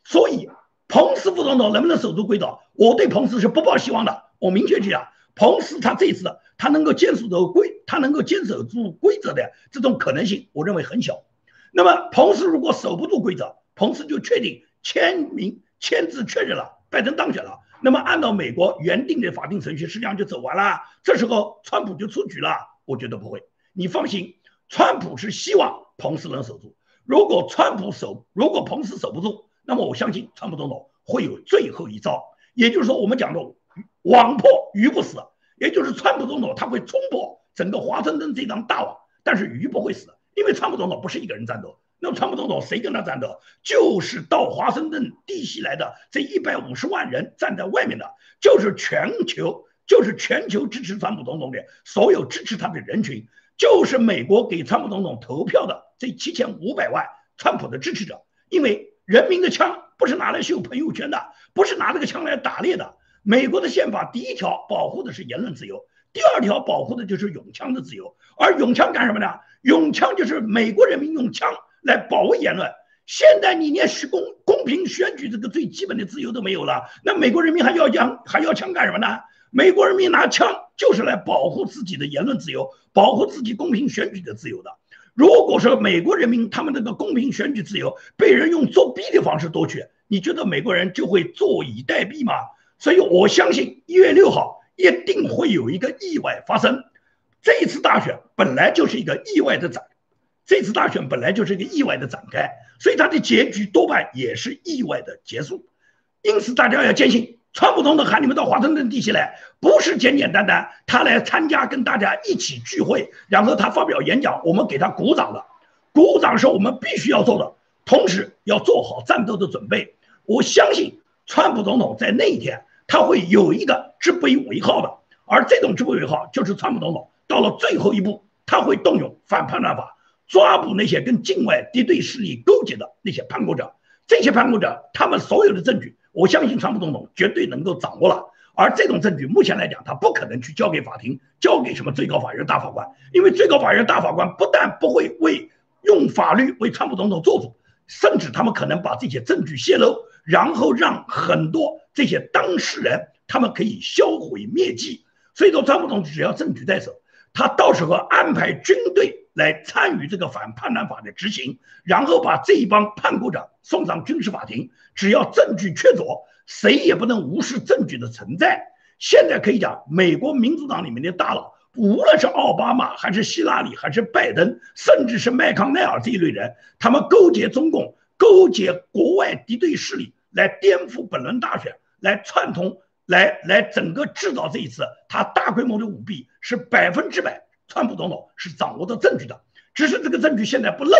[0.04, 0.48] 所以。
[0.88, 2.60] 彭斯副总统能不能守住规则？
[2.74, 4.26] 我对彭斯是不抱希望的。
[4.38, 11.24] 我明确讲，彭斯他这次他能够坚守住规，他能够坚守住规则的这种可能性，我认为很小。
[11.72, 17.58] 那么，彭斯如果守不住规则，彭斯就确定签名签字确认了拜登当选了。
[17.82, 20.82] 那么，按照美国原定的法定程序，实际上就走完了。
[21.02, 22.50] 这时候，川普就出局了。
[22.84, 23.42] 我觉得不会，
[23.72, 24.36] 你放心，
[24.68, 26.76] 川普是希望彭斯能守住。
[27.04, 29.46] 如果川普守，如果彭斯守不住。
[29.68, 32.22] 那么我相信川普总统会有最后一招，
[32.54, 33.40] 也就是说，我们讲的
[34.02, 35.18] “网破鱼不死”，
[35.58, 41.80] 也就是川普总统他会冲破整个华盛顿这张大网，但是鱼不会死，因为川普总统不是一个人战斗。
[41.98, 43.40] 那么川普总统谁跟他战斗？
[43.64, 53.26] 就是到华盛顿地西来的这一百五十万人站在外面的，就是全球，就是全球支持川普总统的所有支持他的人群，
[53.56, 58.92] 就是美国给川普总统投票的这七千五百万川普的支持者，因为。
[59.06, 62.96] 人民的枪不是拿来秀朋友圈的，不是拿这个枪来打猎的。
[63.22, 68.16] 美国的宪法第一条保护的是言论自由，第二条保护的就是拥枪的自由。
[68.36, 69.26] 而拥枪干什么呢？
[69.62, 72.68] 拥枪就是美国人民用枪来保卫言论。
[73.06, 79.20] 现在你连公公平选举这个最基本的自由都没有了，那美国人民还要枪还要枪干什么呢？
[79.56, 84.70] 美国人民拿枪就是来保护自己的言论自由，保护自己公平选举的自由的。
[85.14, 92.34] 如果说美国人民他们那个公平选举自由被人用作弊的方式夺取，你觉得美国人就会坐以待毙吗？
[92.78, 96.84] 所以我相信一月六号一定会有一个意外发生。
[97.40, 99.84] 这一次大选本来就是一个意外的展，
[100.44, 105.64] 这次大选本来就是一个意外的展开，所以它的结局多半也是意外的结束。
[106.20, 107.38] 因此大家要坚信。
[107.56, 115.42] 川普总统喊你们到华盛顿地区来，不是简简单单他来参加跟大家一起聚会，然后他发表演讲，我们给他鼓掌的。
[115.94, 117.54] 鼓掌是我们必须要做的，
[117.86, 119.94] 同时要做好战斗的准备。
[120.26, 124.90] 我相信川普总统在那一天他会有一个直杯尾号的，
[125.24, 129.96] 而这种直杯尾号就是川普总统到了最后一步他会动用反叛乱法，
[130.28, 133.72] 抓捕那些跟境外敌对势力勾结的那些叛国者。
[134.06, 138.24] 这些叛国者，他们所有的证据，我相信川普总统绝对能够掌握了。
[138.54, 145.50] 而这种证据，目前来讲，他不可能去交给法庭，交给什么最高法院大法官，因为最高法院大法官不但不会为
[145.82, 147.54] 用法律为川普总统做主，
[147.86, 155.04] 甚至他们可能把这些证据泄露，然后让很多这些当事人他们可以销毁灭迹。
[155.34, 156.92] 所以说，川普总统只要证据在手，
[157.36, 159.22] 他到时候安排军队。
[159.36, 164.70] 来参与这个反叛乱法的执行，然后把这一帮叛国者送上军事法庭。
[164.94, 168.68] 只要证据确凿，谁也不能无视证据的存在。
[168.98, 187.44] 现在可以讲，美国民主党里面的大佬，无论是奥巴马还是希拉里还是拜登，甚至是麦康奈尔这一类人，他们勾结中共，勾结国外敌对势力，来颠覆本轮大选，来串通，来来整个制造这一次他大规模的舞弊，是百分之百。
[187.68, 189.40] 川普总统是掌握到证据的，
[189.74, 190.96] 只是这个证据现在不漏，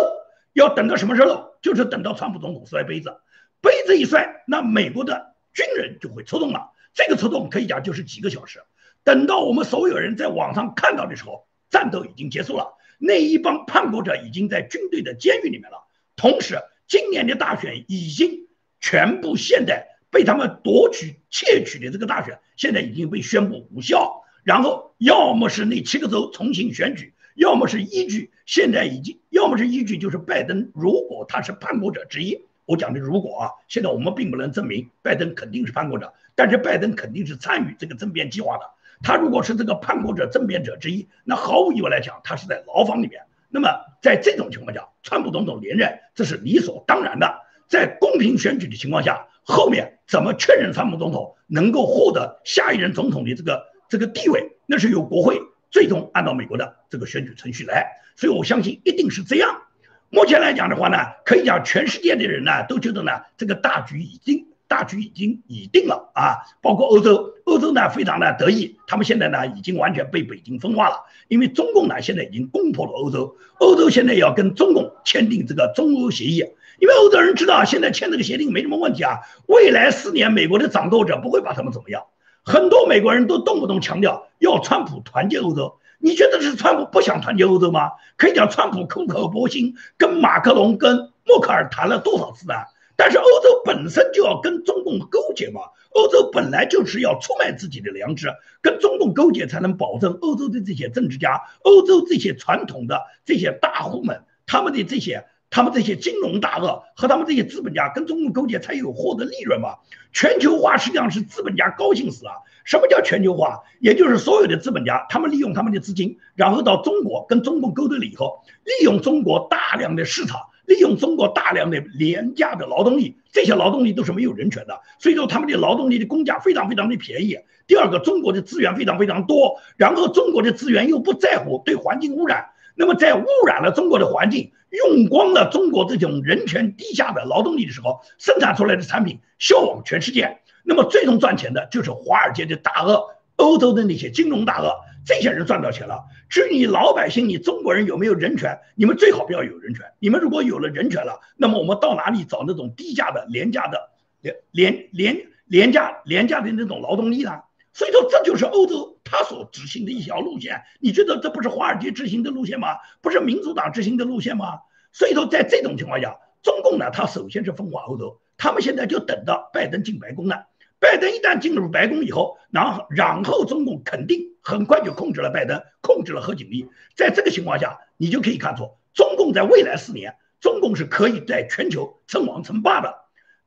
[0.53, 1.59] 要等到什么时候漏？
[1.63, 3.21] 就是等到川普总统摔杯子，
[3.61, 6.73] 杯子一摔，那美国的军人就会出动了。
[6.93, 8.63] 这个出动可以讲就是几个小时。
[9.05, 15.87] 等到我们所有人在网上看到的时候，战斗已经结束了，那一帮叛国者已经在军队的监狱里面了。
[16.17, 18.49] 同时，今年的大选已经
[18.81, 24.23] 全部现在被他们夺取窃取的这个大选，现在已经被宣布无效。
[24.45, 38.65] 然后，要么是那七个州重新选举，要么是依据现在已经，要么是依据就是拜登，如果他是叛国者之一，我讲的如果啊，现在我们并不能证明拜登肯定是叛国者，但是拜登肯定是参与这个政变计划的。
[39.03, 43.23] 他如果是这个叛国者政变者之一，那毫无疑问来讲，他是在牢房里面。
[43.49, 43.69] 那么
[44.01, 47.43] 在这种情况下，川普总统连任，这是理所当然的。
[47.69, 53.67] 在公平选举的情况下，后面怎么确认川普总统能够获得下一任总统的这个？
[53.89, 55.41] 这个地位那是由国会
[55.71, 59.63] 最终按照美国的这个选举程序来，所以我相信一定是这样。
[60.11, 76.39] 目前来讲的话呢，可以讲全世界的人呢都觉得呢这个大局已经大局已经已定了啊，包括欧洲，欧洲呢非常的得意，他们现在呢已经完全被北京分化了，因为中共呢现在已经攻破了欧洲，欧洲现在要跟中共签订这个中欧协议，
[76.81, 82.03] 因为欧洲人知道现在签这个协定没什么问题啊，未来四年美国的掌舵者不会把他们怎么样。
[82.45, 87.91] 很多美国人都动不动强调要川普团结欧洲，你觉得是川普不想团结欧洲吗？
[88.17, 92.67] 可以讲川普空口薄心跟马克龙、跟默克尔谈了多少次啊？
[92.97, 98.29] 但是欧洲本身就要跟中共勾结嘛，欧洲本来就是要出卖自己的良知，
[98.63, 105.27] 跟中共勾结才能保证欧洲的这些政治家、欧洲这些传统的这些大户们他们的这些。
[105.49, 109.77] 他们这些金融大鳄和他们这些资本家跟中共勾结才有获得利润嘛？
[110.13, 112.33] 全球化实际上是资本家高兴死了。
[112.65, 113.63] 什么叫全球化？
[113.81, 127.39] 也就是所有的资本家，他们利用他们的资金，然后到中国跟中共勾兑了以后，利用中国大量的市场，利用中国大量的廉价的劳动力，这些劳动力都是没有人权的，所以说他们的劳动力的工价非常非常的便宜。
[127.67, 132.51] 第二个，中国的资源非常非常多，然后中国的资源又不在乎对环境污染。
[132.77, 140.39] 那么，在污染了中国的环境，用光了中国这种人权低下的劳动力的时候，生产出来的产品销往全世界。
[140.63, 144.75] 那么，最终赚钱的就是华尔街的大鳄、欧洲的那些金融大鳄，
[145.07, 146.05] 这些人赚到钱了。
[146.29, 148.59] 至于你老百姓，你中国人有没有人权？
[148.75, 149.87] 你们最好不要有人权。
[150.01, 153.91] 你们如果有了人权了，那么我们到哪里找那种低价的、廉价的、
[154.21, 157.31] 廉廉廉廉价廉价的那种劳动力呢？
[157.73, 160.63] 所以说，这就是欧洲他所执行的一条路线。
[160.81, 162.77] 你觉得这不是华尔街执行的路线吗？
[163.01, 164.59] 不是民主党执行的路线吗？
[164.91, 170.47] 所以说，在这种情况下，中共呢，他首先是分化欧洲，他们现在就等到拜登进白宫了。
[170.79, 176.69] 拜登一旦进入白宫以后，然后然后中共肯定很快就控制了拜登，控制了何锦丽。
[176.97, 182.95] 在这个情况下，你就可以看出，中共在未来四年，中共是可以在全球称王称霸的。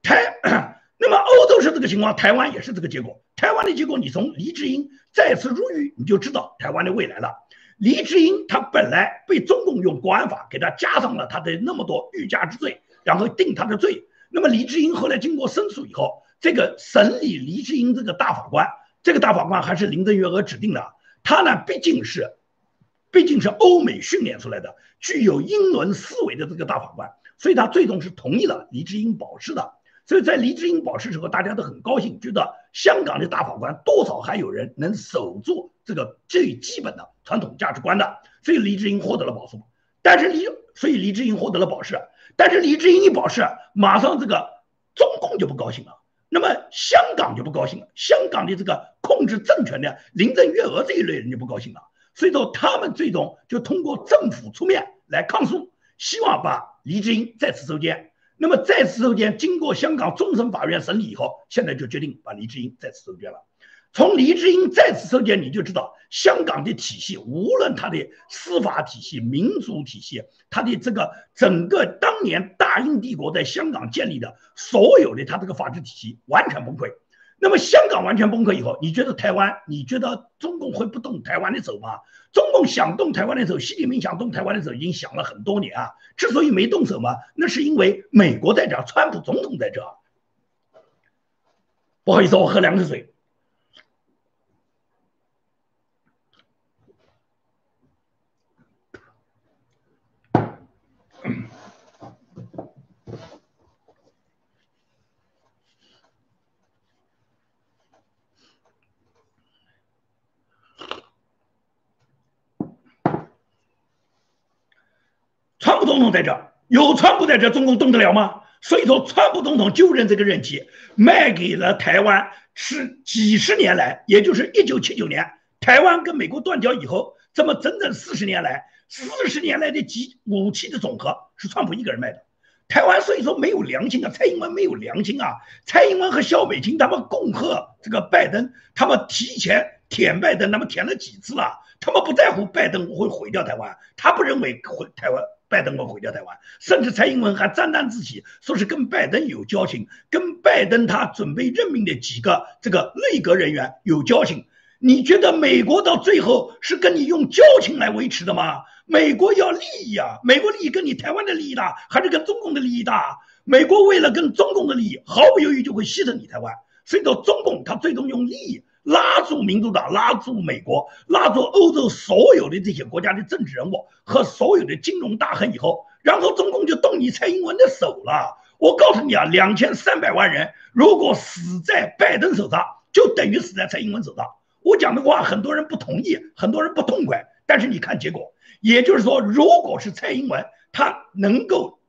[0.03, 0.35] 台。
[1.01, 3.21] 那么欧洲是这个情况，台湾也是这个结果。
[3.37, 7.35] 台湾的结果，你从黎智英再次入狱，你就知道台湾的未来了。
[7.77, 14.03] 黎智英他本来被中共用国安法给他加上了他的那么多欲加之罪，然后定他的罪。
[14.29, 18.67] 那么黎智英后来经过申诉以后，这个审理黎智英这个大法官，
[19.03, 20.93] 这个大法官还是林郑月娥指定的。
[21.23, 22.33] 他呢毕竟是，
[23.11, 29.73] 毕竟是欧美训练出来的，具有英伦思维的这个大法官，所以他最终是同意了黎智英保释的。
[30.05, 39.57] 所以在黎智英保释时候，大家都很高兴，觉得香港的大法官多少还有人能守住这个最基本的传统价值观的，所以黎智英获得了保释。
[40.01, 41.99] 但是黎，所以黎智英获得了保释，
[42.35, 44.49] 但是黎智英一保释，马上这个
[44.95, 45.98] 中共就不高兴了，
[46.29, 51.81] 那么香港就不高兴了，香港的这个控制政权的林郑月娥这一类人就不高兴了。
[52.13, 58.11] 所以说他们最终就通过政府出面来抗诉，希望把黎智英再次收监。
[58.37, 63.45] 那么再次收监，经过香港终审法院审理以后，现在就决定把黎智英再次收监了。
[63.91, 76.93] 从黎智英再次收监，你就知道香港的体系，无论它的司法体系、民主体系，它的这个整个当年大英帝国在香港建立的所有的它这个法治体系完全崩溃。
[77.41, 79.59] 那么香港完全崩溃以后，你觉得台湾？
[79.65, 81.99] 你觉得中共会不动台湾的手吗？
[82.33, 85.91] 中共想动台湾的手，习近平想动台湾的手，已经想了很多年啊。
[86.17, 89.81] 之所以没动手嘛，那是因为美国在这，川普总统在这。
[92.03, 93.13] 不好意思，我喝两口水。
[115.79, 118.41] 川普总统在这，有川普在这，中共动得了吗？
[118.59, 132.23] 所以说，川普总统就任这个任期，卖给了台湾是几十年来，也就是一九七九年台湾跟美国断交以后，这么整整四十年来，四十年来的几武器的总和是川普一个人卖的。
[132.67, 141.57] 台湾所以说没有良心啊，蔡英文没有良心啊，蔡英文和萧美琴他们恭贺这个拜登，他们提前舔拜登，他们舔了几次了？
[141.79, 145.23] 他们不在乎拜登会毁掉台湾，他不认为毁台湾。
[145.49, 154.45] 拜登会毁掉台湾，甚至蔡英文还沾沾自喜，说是跟拜登有交情，跟拜登他准备任命的几个这个内阁人员有交情。
[154.77, 158.61] 你觉得美国到最后是跟你用交情来维持的吗？
[158.85, 163.17] 美国要利益啊，美国利益跟你台湾的利益大，还是跟中共的利益大？
[163.43, 166.53] 美国为了跟中共的利益，毫不犹豫就会牺牲你台湾。
[166.85, 168.63] 所以说，中共他最终用利益。
[168.83, 178.37] 拉住民主党，拉住美国，拉住欧洲所有的这些国家的政治人物和所有的金融大亨以后，然后中共就动你蔡英文的手了。
[178.57, 184.25] 我告诉你啊，两千三百万人如果死在拜登手上，就等于死在蔡英文手上。
[184.61, 191.79] 我讲的话很多人不同意，很多人不痛快，但是你看结果，也就是说，如果是蔡英文，他能够，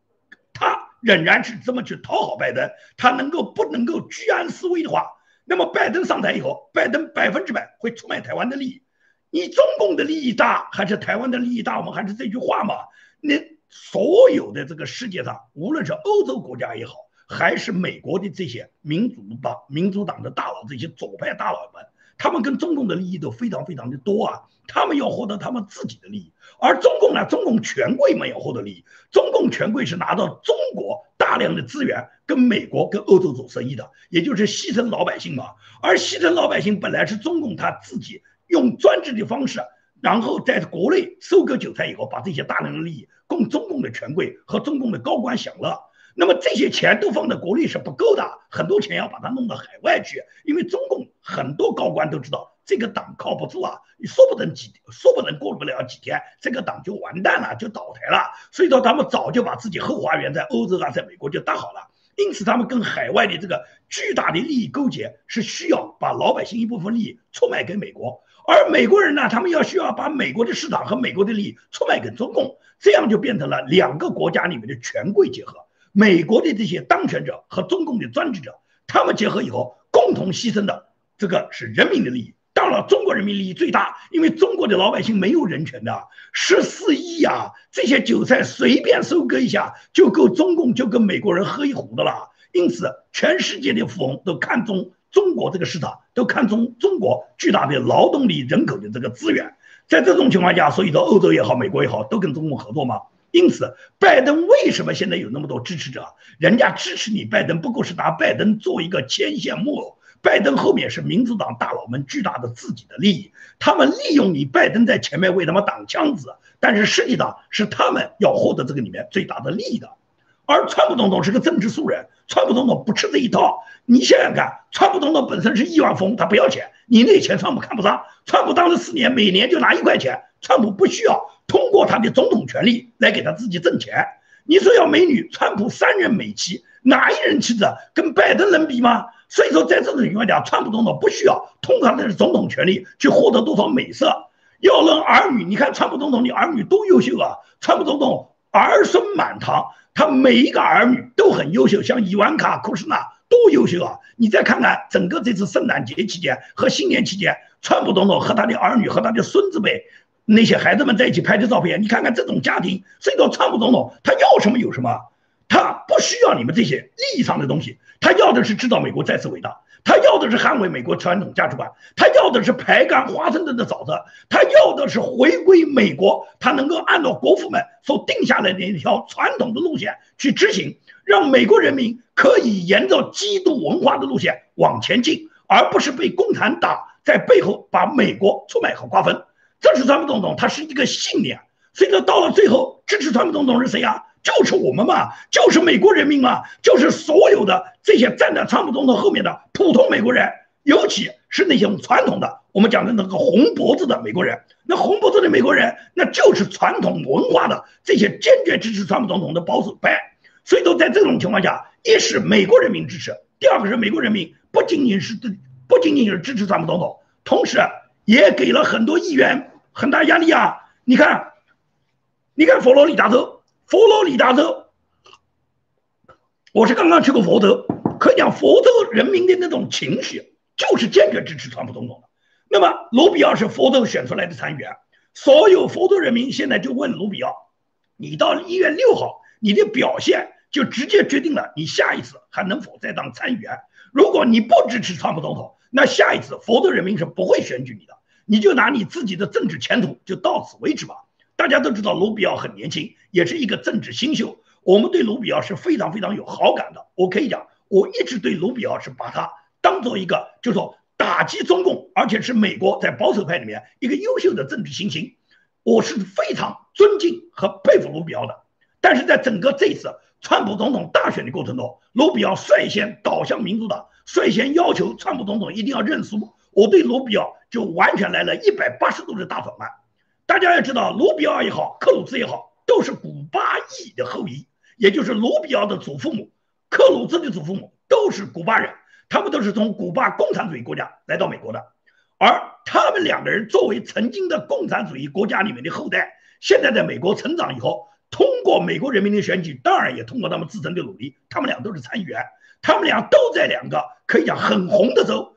[0.53, 5.07] 他仍然是这么去讨好拜登，他能够不能够居安思危的话。
[5.45, 8.82] 那么拜登上台以后，拜登百分之百会出卖台湾的利益。
[9.30, 11.78] 你中共的利益大还是台湾的利益大？
[11.78, 12.74] 我们还是这句话嘛。
[13.20, 13.34] 那
[13.68, 16.95] 所有的这个世界上，无论是欧洲国家也好，
[17.28, 21.84] 还是美国的这些民主党、民主党的大佬，这些左派大佬们。
[22.18, 35.51] 他们跟中共的利益都非常非常的多啊，他们要获得他们自己的利益，而中共呢，中共权贵们要获得利益，中共权贵是拿到中国大量的资源，跟美国、跟欧洲做生意的，也就是牺牲老百姓嘛。
[35.83, 39.61] 而牺牲老百姓本来是中共他自己用专制的方式，
[40.01, 45.79] 然后在国内收割韭菜以后，把这些大量的利益供中共的权贵和中共的高官享乐。
[46.15, 58.33] 那么这些钱都放在国内是不够的，很多钱要把它弄到海外去，因为中共很多高官都知道这个党靠不住啊，你说不能几，说不能过不了几天，这个党就完蛋了，就倒台了。
[58.51, 61.89] 所以说他们早就把自己后花园在欧洲啊，在美国就搭好了。
[62.17, 75.65] 因此他们跟海外的这个巨大的利益勾结，是需要把老百姓一部分利益出卖给美国，而美国人呢，他们要需要把美国的市场和美国的利益出卖给中共，这样就变成了两个国家里面的权贵结合。
[75.93, 80.86] 美国的这些当权者和中共的专制者，他们结合以后，共同牺牲的
[81.18, 82.34] 这个是人民的利益。
[82.53, 92.30] 当然，中国人民利益最大，因为中国的老百姓没有人权的，十四亿啊，这些韭菜随便收割一下就够中共就跟美国人喝一壶的了。
[92.53, 99.55] 因此，全世界的富翁都看中中国这个市场，都看中中国巨大的劳动力人口的这个资源。
[99.86, 103.01] 在这种情况下，所以说欧洲也好，美国也好，都跟中共合作嘛。
[103.31, 106.05] 因此，拜登为什么现在有那么多支持者？
[106.39, 109.99] 人家支持你，拜登不过是拿拜登做一个牵线木偶。
[110.22, 119.89] 拜登后面是民主党大佬们巨大的自己的利益，他们利用你拜登在前面为他们挡枪子，但是实际上是他们要获得这个里面最大的利益的。
[120.45, 123.62] 而川普总统是个政治素人，川普总统不吃这一套。
[123.87, 128.03] 你想想看，川普总统本身是亿万富翁，他不要钱，你那钱川普看不上。
[128.26, 131.28] 川普当了四年，每年就拿一块钱，川普不需要。
[131.47, 134.07] 通过他的总统权力来给他自己挣钱。
[134.45, 139.07] 你说要美女，川普三任美妻，哪一任妻子跟拜登能比吗？
[139.28, 144.28] 所以说，在这种情况下，川普总统不需要通过他的总统权力去获得多少美色。
[144.61, 147.34] 要论儿女，你看川普总统，的儿女多优秀啊！
[147.61, 152.97] 川普总统儿孙满堂，他每一个儿女都很优秀，像伊万卡、库什纳
[153.28, 153.99] 多优秀啊！
[154.14, 159.84] 你再看看整个这次圣诞节期间和新年期间，川普总统和他的儿女和他的孙子辈。
[160.33, 164.97] 那些孩子们在一起拍的照片，你看看这种家庭，甚至到川普总统他要什么有什么，
[165.49, 169.61] 他不需要你们这些利益上的东西，他要的是制造美国再次伟大。
[169.83, 189.22] 他要的是捍卫美国传统价值观，他要的是排干华盛顿的沼泽，他要的是回归美国，他能够按照国父们所定下来的那条传统的路线去执行，让美国人民可以沿着基督文化的路线往前进，而不是被共产党在背后把美国出卖和瓜分。
[189.61, 191.41] 支持川普总统，他是一个信念。
[191.73, 194.03] 所以说，到了最后，支持川普总统是谁啊？
[194.23, 200.29] 就是我们嘛，就是美国人民嘛，就是所有的这些站在川普总统后面的普通美国人，
[200.63, 204.39] 尤其是那些传统的我们讲的那个红脖子的美国人。
[204.65, 209.99] 那红脖子的美国人，那就是传统文化的这些坚决支持川普总统的保守派。
[210.45, 215.15] 所以说，在这种情况下，一是美国人民支持，第二个是美国人民不仅仅是
[215.67, 217.59] 不仅仅是支持川普总统，同时
[218.05, 220.57] 也给了很多议员很大压力啊。
[220.85, 221.33] 你看，
[222.35, 223.43] 你看佛罗里达州。
[223.66, 224.64] 佛罗里达州，
[226.53, 227.64] 我是刚刚去过佛州，
[228.01, 232.09] 可以讲佛州人民的那种情绪就是坚决支持川普总统的。
[232.49, 234.73] 那么卢比奥是佛州选出来的参议员，
[235.14, 237.33] 所有佛州人民现在就问卢比奥：
[237.97, 243.57] 你到一月六号，你的表现就直接决定了你下一次还能否再当参议员。
[243.93, 247.97] 如果你不支持川普总统，那下一次佛州人民是不会选举你的，
[248.31, 250.95] 你就拿你自己的政治前途就到此为止吧。
[251.35, 254.39] 大家都知道卢比奥很年轻，也是一个政治新秀。
[254.62, 256.87] 我们对卢比奥是非常非常有好感的。
[256.95, 265.16] 我可以讲，我一直对卢比奥是把他当做一个，就说打击中共，而且是美国在保守派里面一个优秀的政治新星。
[265.64, 268.45] 我是非常尊敬和佩服卢比奥的。
[268.81, 276.33] 但是在整个这次川普总统大选的过程中，卢比奥率先倒向民主党，率先要求川普总统一定要认输。
[276.53, 279.68] 我对卢比奥就完全来了一百八十度的大转弯。
[280.26, 286.32] 大家要知道，卢比奥也好，克鲁兹也好，都是古巴裔的后裔，也就是卢比奥的祖父母，
[286.68, 288.72] 克鲁兹的祖父母都是古巴人，
[289.09, 291.72] 他们都是从古巴共产主义国家来到美国的。
[292.18, 302.24] 而他们两个人作为曾经的共产主义国家里面的后代，现在在美国成长以后，通过美国人民的选举，当然也通过他们自身的努力，他们俩都是参议员，
[302.62, 305.34] 他们俩都在两个可以讲很红的州，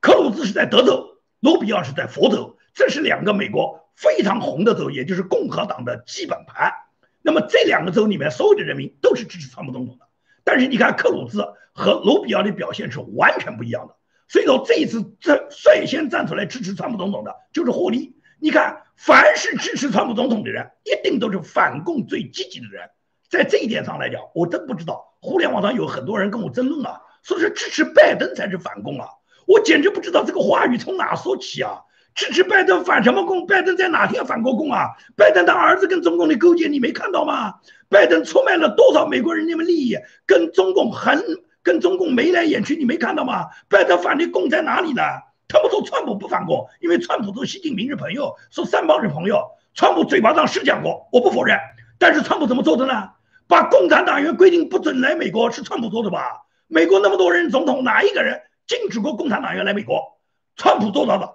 [0.00, 3.88] 克鲁兹是在德州，卢比奥是在佛州，这是两个美国。
[3.96, 6.72] 非常红的州，也就是共和党的基本盘。
[7.20, 10.06] 那么这两个州里面，所有的人民都是支持川普总统的。
[10.44, 13.96] 但是你看，克鲁兹和卢比奥的表现是完全不一样的。
[14.28, 18.14] 所以说，这一次这率先站出来支持川普总统的，就是霍利。
[18.38, 22.88] 你看，凡是支持川普总统的人，一定都是反共最积极的人。
[23.28, 29.08] 在这一点上来讲，我真不知道，互联网上有很多人跟我争论啊，说是支持拜登才是反共啊，
[29.48, 31.80] 我简直不知道这个话语从哪说起啊。
[32.14, 33.46] 支持拜登反什么共？
[33.46, 34.88] 拜登在哪天反过共啊？
[35.16, 37.54] 拜登的儿子跟中共的勾结，你没看到吗？
[37.88, 39.96] 拜登出卖了多少美国人民的利益，
[40.26, 41.22] 跟中共很
[41.62, 43.46] 跟中共眉来眼去，你没看到吗？
[43.70, 45.02] 拜登反的共在哪里呢？
[45.46, 49.40] 他们说川普不反共，因为川普说习近平是朋友，说三帮是朋友。
[49.74, 51.56] 川普嘴巴上是讲过，我不否认。
[51.98, 53.10] 但是川普怎么做的呢？
[53.46, 56.42] 把共产党员规定不准来美国，是川普做的吧？
[56.66, 60.20] 美国那么多人，总统哪一个人禁止过共产党员来美国？
[60.54, 61.34] 川普做到的。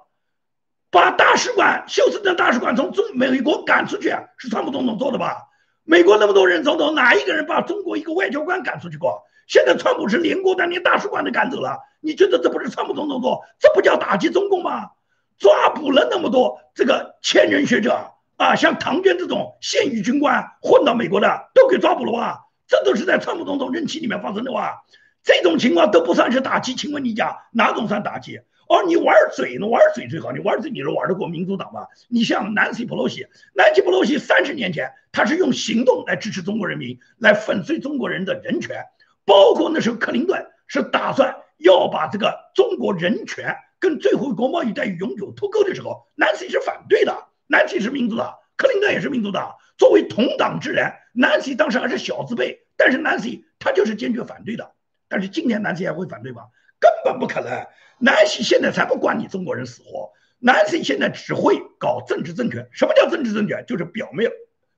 [0.91, 5.49] 把大使馆休斯顿大使馆从中美国赶出去，是川普总统做的吧？
[5.83, 9.23] 美国那么多人，总统哪一个人把中国一个外交官赶出去过？
[9.47, 13.43] 现在川普是连国的连大使馆都赶走了，你觉得这不是川普总统做？
[13.59, 14.91] 这不叫打击中共吗？
[15.39, 22.41] 抓捕了那么多这个千人学者啊，像唐娟这种现役军官混到美国的都给抓捕了吧？
[22.67, 24.83] 这都是在川普总统任期里面发生的哇！
[25.23, 28.39] 这种情况都不算是打击，请问你讲哪种算打击？
[28.67, 29.67] 哦，你玩嘴呢？
[29.67, 31.85] 玩嘴最好，你玩嘴你是玩得过民主党吗？
[32.07, 38.83] 你像南希·普洛西，南希·普洛西三十年前他是用行动来支持中国人民，来粉碎中国人的人权，
[39.25, 47.15] 包括那时候克林顿是打算要把这个中国人权跟最后国贸易待遇永久脱钩的时候，南希是反对的。
[47.47, 54.71] 南希是民主党，克林顿也是民主党，作为同党之人，南希当时还是小字辈，但是南希他就是坚决反对的。
[55.13, 56.41] 但是今天南希还会反对吗？
[56.79, 57.67] 根本不可能。
[57.99, 62.67] 南希现在才不管你中国人死活，南希现在只会搞政治政权。
[62.71, 63.63] 什么叫政治政权？
[63.67, 64.31] 就是表面，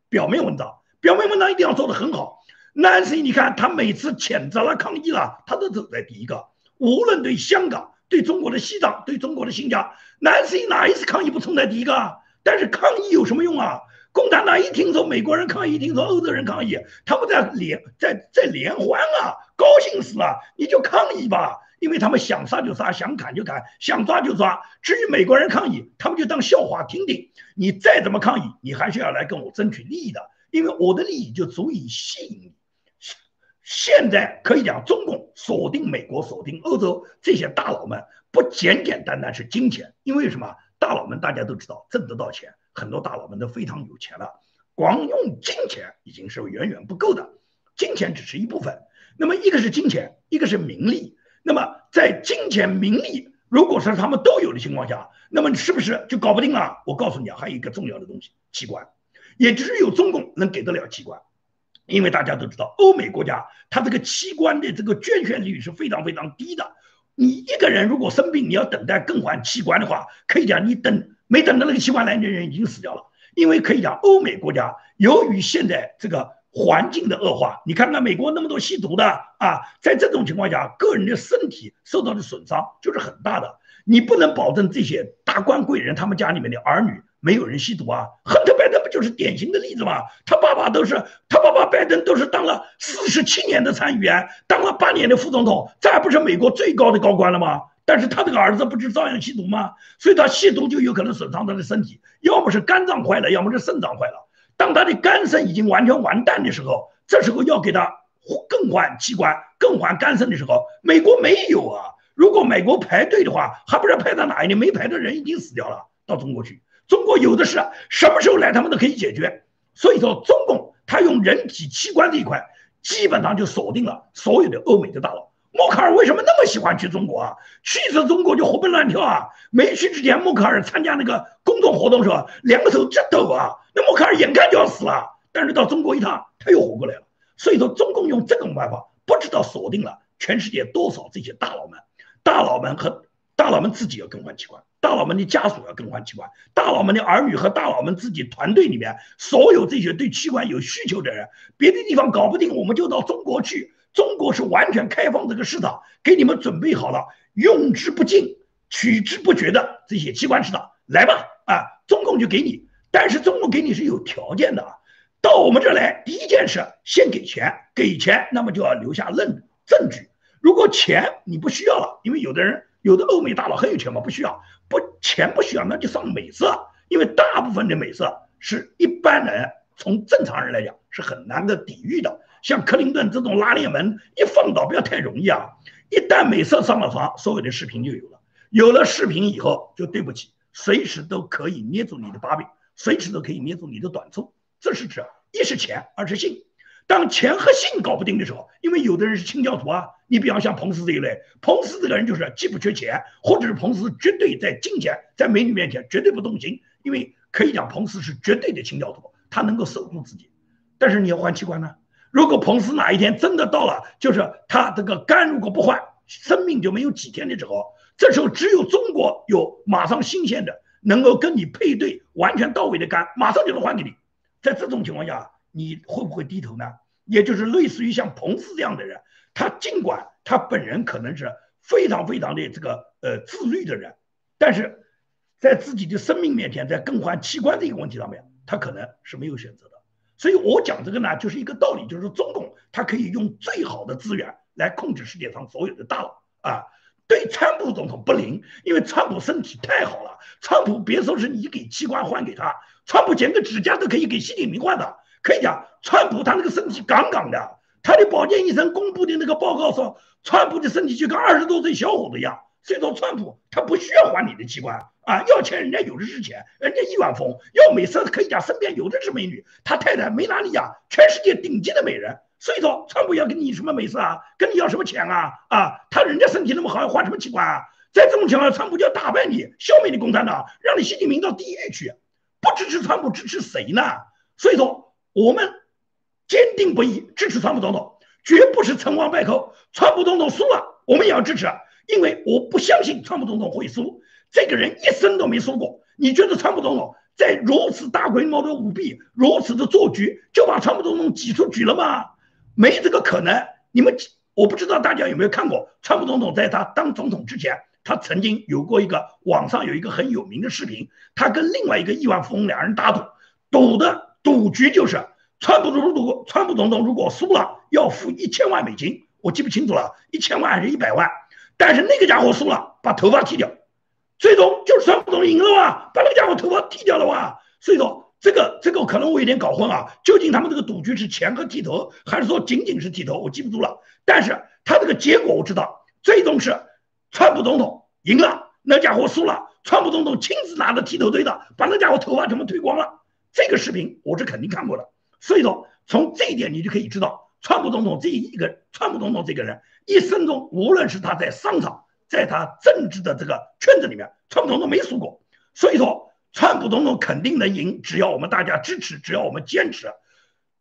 [0.10, 0.70] 表面文章，
[1.00, 2.40] 表面文章一定要做得很好。
[2.74, 6.48] 南希，你看他每次谴责了抗议了，他都走在第一个。
[6.80, 12.18] 无论对香港、对中国的西藏、对中国的新疆，南希哪一次抗议不冲在第一个？
[12.44, 13.80] 但是抗议有什么用啊？
[14.16, 21.60] 共产党一听说美国人抗议，听说欧洲人抗议，他们在联在在联欢啊，高兴死了，你就抗议吧。
[21.80, 24.62] 因为他们想杀就杀，想砍就砍，想抓就抓。
[24.82, 27.30] 至于美国人抗议，他们就当笑话听听。
[27.56, 32.54] 你再怎么抗议，你还是要来跟我争取利益的，因为我的利益就足以吸引你。
[33.64, 38.02] 现在可以讲，中共锁定美国、锁定欧洲这些大佬们，
[38.32, 40.56] 不简简单单是金钱，因为什么？
[40.80, 44.30] 大佬们大家都知道，挣得到钱，很多大佬们都非常有钱了，
[44.76, 47.30] 光用金钱已经是远远不够的，
[47.76, 48.78] 金钱只是一部分。
[49.18, 51.18] 那么一个是金钱，一个是名利。
[51.42, 56.84] 那么在金钱、名利，如果是他们都有的情况下，那么是不是就搞不定了？
[56.86, 58.88] 我告诉你啊，还有一个重要的东西，器官，
[59.38, 61.22] 也只有中共能给得了器官。
[61.86, 66.74] 因为大家都知道，欧美国家它这个器官的这个捐献率是非常非常低的。
[67.14, 73.04] 你一个人如果生病，你要等待更换器官的话，可以讲你等没等到那个器官来，那人已经死掉了。
[73.36, 79.06] 因为可以讲，欧美国家由于现在这个环境的恶化，你看看美国那么多吸毒的
[79.40, 83.60] 啊，在这种情况下，个人的身体受到的损伤就是很大的。
[83.84, 86.92] 你不能保证这些达官贵人他们家里面的儿女。
[87.20, 90.04] 没有人吸毒啊，亨特·拜登不就是典型的例子吗？
[90.28, 90.94] 他爸爸都是，
[91.28, 97.64] 他爸爸拜登都是当了四十七年的参议员，当了八年的副总统，这还不是美国最高的高官了吗？
[97.86, 99.74] 但是他这个儿子不是照样吸毒吗？
[100.00, 104.28] 所以他吸毒就有可能损伤他的身体，要么是肝脏坏了，要么是肾脏坏了。
[104.58, 107.94] 当他的肝肾已经完全完蛋的时候，这时候要给他
[108.50, 111.94] 更换器官、更换肝肾的时候，美国没有啊。
[112.16, 116.64] 如果美国排队的话，还不知道排到哪一年，没排的人已经死掉了，到中国去。
[116.88, 117.60] 中国有的是，
[117.90, 119.44] 什么时候来他们都可以解决。
[119.74, 122.46] 所以说，中共他用人体器官这一块，
[122.82, 125.30] 基本上就锁定了所有的欧美的大佬。
[125.58, 127.34] 默克尔为什么那么喜欢去中国啊？
[127.64, 129.30] 去一次中国就活蹦乱跳啊！
[129.52, 133.56] 没去之前，默克尔参加那个公众活动时候，两个手直抖啊。
[133.74, 137.04] 那默克尔眼看就要死了，但是到中国一趟，他又活过来了。
[137.38, 141.80] 所以说，中共用这种办法，不知道锁定了全世界多少这些大佬们，
[142.22, 143.06] 大佬们和
[143.38, 144.62] 大佬们自己要更换器官。
[144.82, 153.74] 大佬们的家属要更换器官，大佬们的儿女和大佬们自己团队里面所有这些对器官有需求的人，别的地方搞不定，我们就到中国去。
[153.96, 158.38] 中国是完全开放这个市场，给你们准备好了用之不尽、
[158.70, 164.76] 取之不绝的这些器官市场，来吧，啊，中共就给你，但是中共给你是有条件的啊。
[165.20, 170.10] 到我们这来，第一件事先给钱，给钱那么就要留下证证据。
[170.40, 172.66] 如果钱你不需要了，因为有的人。
[172.82, 174.00] 有的欧美大佬很有钱嘛？
[174.00, 182.20] 不需要，不钱不需要，那就上美色，因为大部分的美色是一般人从正常人来讲是很难的抵御的。
[182.46, 185.50] 像克林顿这种拉链门一放倒，不要太容易啊！
[185.90, 188.22] 一旦美色上了床，所有的视频就有了。
[188.52, 194.32] 有了视频以后，就对不起，随时都可以捏住你的把柄，随时都可以捏住你的短处。
[194.60, 196.44] 这是指一是钱，二是性。
[196.86, 210.30] 当钱和性搞不定的时候，因为有的人是清教徒啊，你比方像彭斯这一类，彭斯这个人就是既不缺钱，或者是彭斯绝对在金钱在美女面前绝对不动心，因为可以讲彭斯是绝对的清教徒，他能够守住自己。
[210.78, 211.74] 但是你要换器官呢？
[212.12, 223.94] 如果彭斯哪一天真的到了，就是他这个肝如果不换，生命就没有几天的时候，这时候只有中国有马上新鲜的能够跟你配对完全到位的肝，马上就能换给你。
[224.42, 225.32] 在这种情况下。
[225.58, 226.66] 你会不会低头呢？
[227.06, 229.00] 也就是类似于像彭斯这样的人，
[229.34, 231.32] 他尽管他本人可能是
[231.62, 233.96] 非常非常的这个呃自律的人，
[234.38, 234.84] 但是
[235.40, 239.75] 在自己的生命面前，在更换器官这个问题上面，他可能是没有选择的。
[240.18, 246.64] 所以我讲这个呢，就是一个道理，就是中共他可以用最好的资源来控制世界上所有的大佬啊。
[247.08, 252.56] 对川普总统不灵，因为川普身体太好了，川普别说是你给器官换给他，
[252.86, 254.98] 川普剪个指甲都可以给习近平换的。
[255.22, 262.40] 可以讲，川普他那个身体杠杠的，他的保健医生公布的那个报告说，川普的身体就跟二十多岁小伙子一样。
[262.66, 272.18] 所以说，川普他不需要还你的器官啊，要钱人家有的是钱，人家亿万富翁要美色，可以讲身边有的是美女，他太太没哪里呀，全世界顶级的美人。
[272.40, 274.18] 所以说，川普要跟你什么美色啊？
[274.38, 275.32] 跟你要什么钱啊？
[275.50, 277.62] 啊，他人家身体那么好，要换什么器官啊？
[277.94, 281.94] 在这种情况下，川普就要打败你，消灭你共产党，让你习近平到地狱去。
[282.42, 283.82] 不支持川普，支持谁呢？
[284.38, 284.84] 所以说。
[285.18, 285.50] 我们
[286.28, 289.56] 坚定不移支持川普总统，绝不是成王败寇。
[289.72, 291.46] 川普总统输了，我们也要支持，
[291.88, 294.02] 因为我不相信川普总统会输。
[294.32, 295.82] 这个人一生都没输过。
[295.98, 302.06] 你觉得川普总统在如此大规模的舞弊、如此的做局，就把川普总统挤出局了吗？
[302.56, 303.46] 没这个可能。
[303.72, 303.96] 你们，
[304.34, 313.02] 我不知道大家有没有看过川普总统在他当总统之前，他曾经有过一个网上有一个很有名的视频，他跟另外一个亿万富翁两人打赌，
[313.52, 314.16] 赌的。
[314.24, 315.06] 赌局就是，
[315.40, 321.08] 川普如果川普总统如果输了，要付一千万美金，我记不清楚了，一千万还是一百万？
[321.58, 323.52] 但是那个家伙输了，把头发剃掉，
[324.20, 327.40] 最终就是川普总统赢了哇，把那个家伙头发剃掉了哇。
[327.62, 333.20] 所以说这个这个可能我有点搞混啊，究竟他们这个赌局是钱和剃头，还是说仅仅是剃头？
[333.20, 333.80] 我记不住了。
[334.06, 336.60] 但是他这个结果我知道，最终是
[337.12, 343.02] 川普总统赢了，那家伙输了，川普总统亲自拿着剃头刀的把那家伙头发全部剃光了。
[343.32, 344.90] 这个视频我是肯定看过的。
[345.20, 355.22] 所以说从这一点你就可以知道，川普总统这一个川普总统这个人一生中，无论是他在商场，在他政治的这个圈子里面，川普总统没输过。
[355.54, 356.04] 所以说。
[356.38, 359.88] 川普总统肯定能赢，只要我们大家支持，只要我们坚持。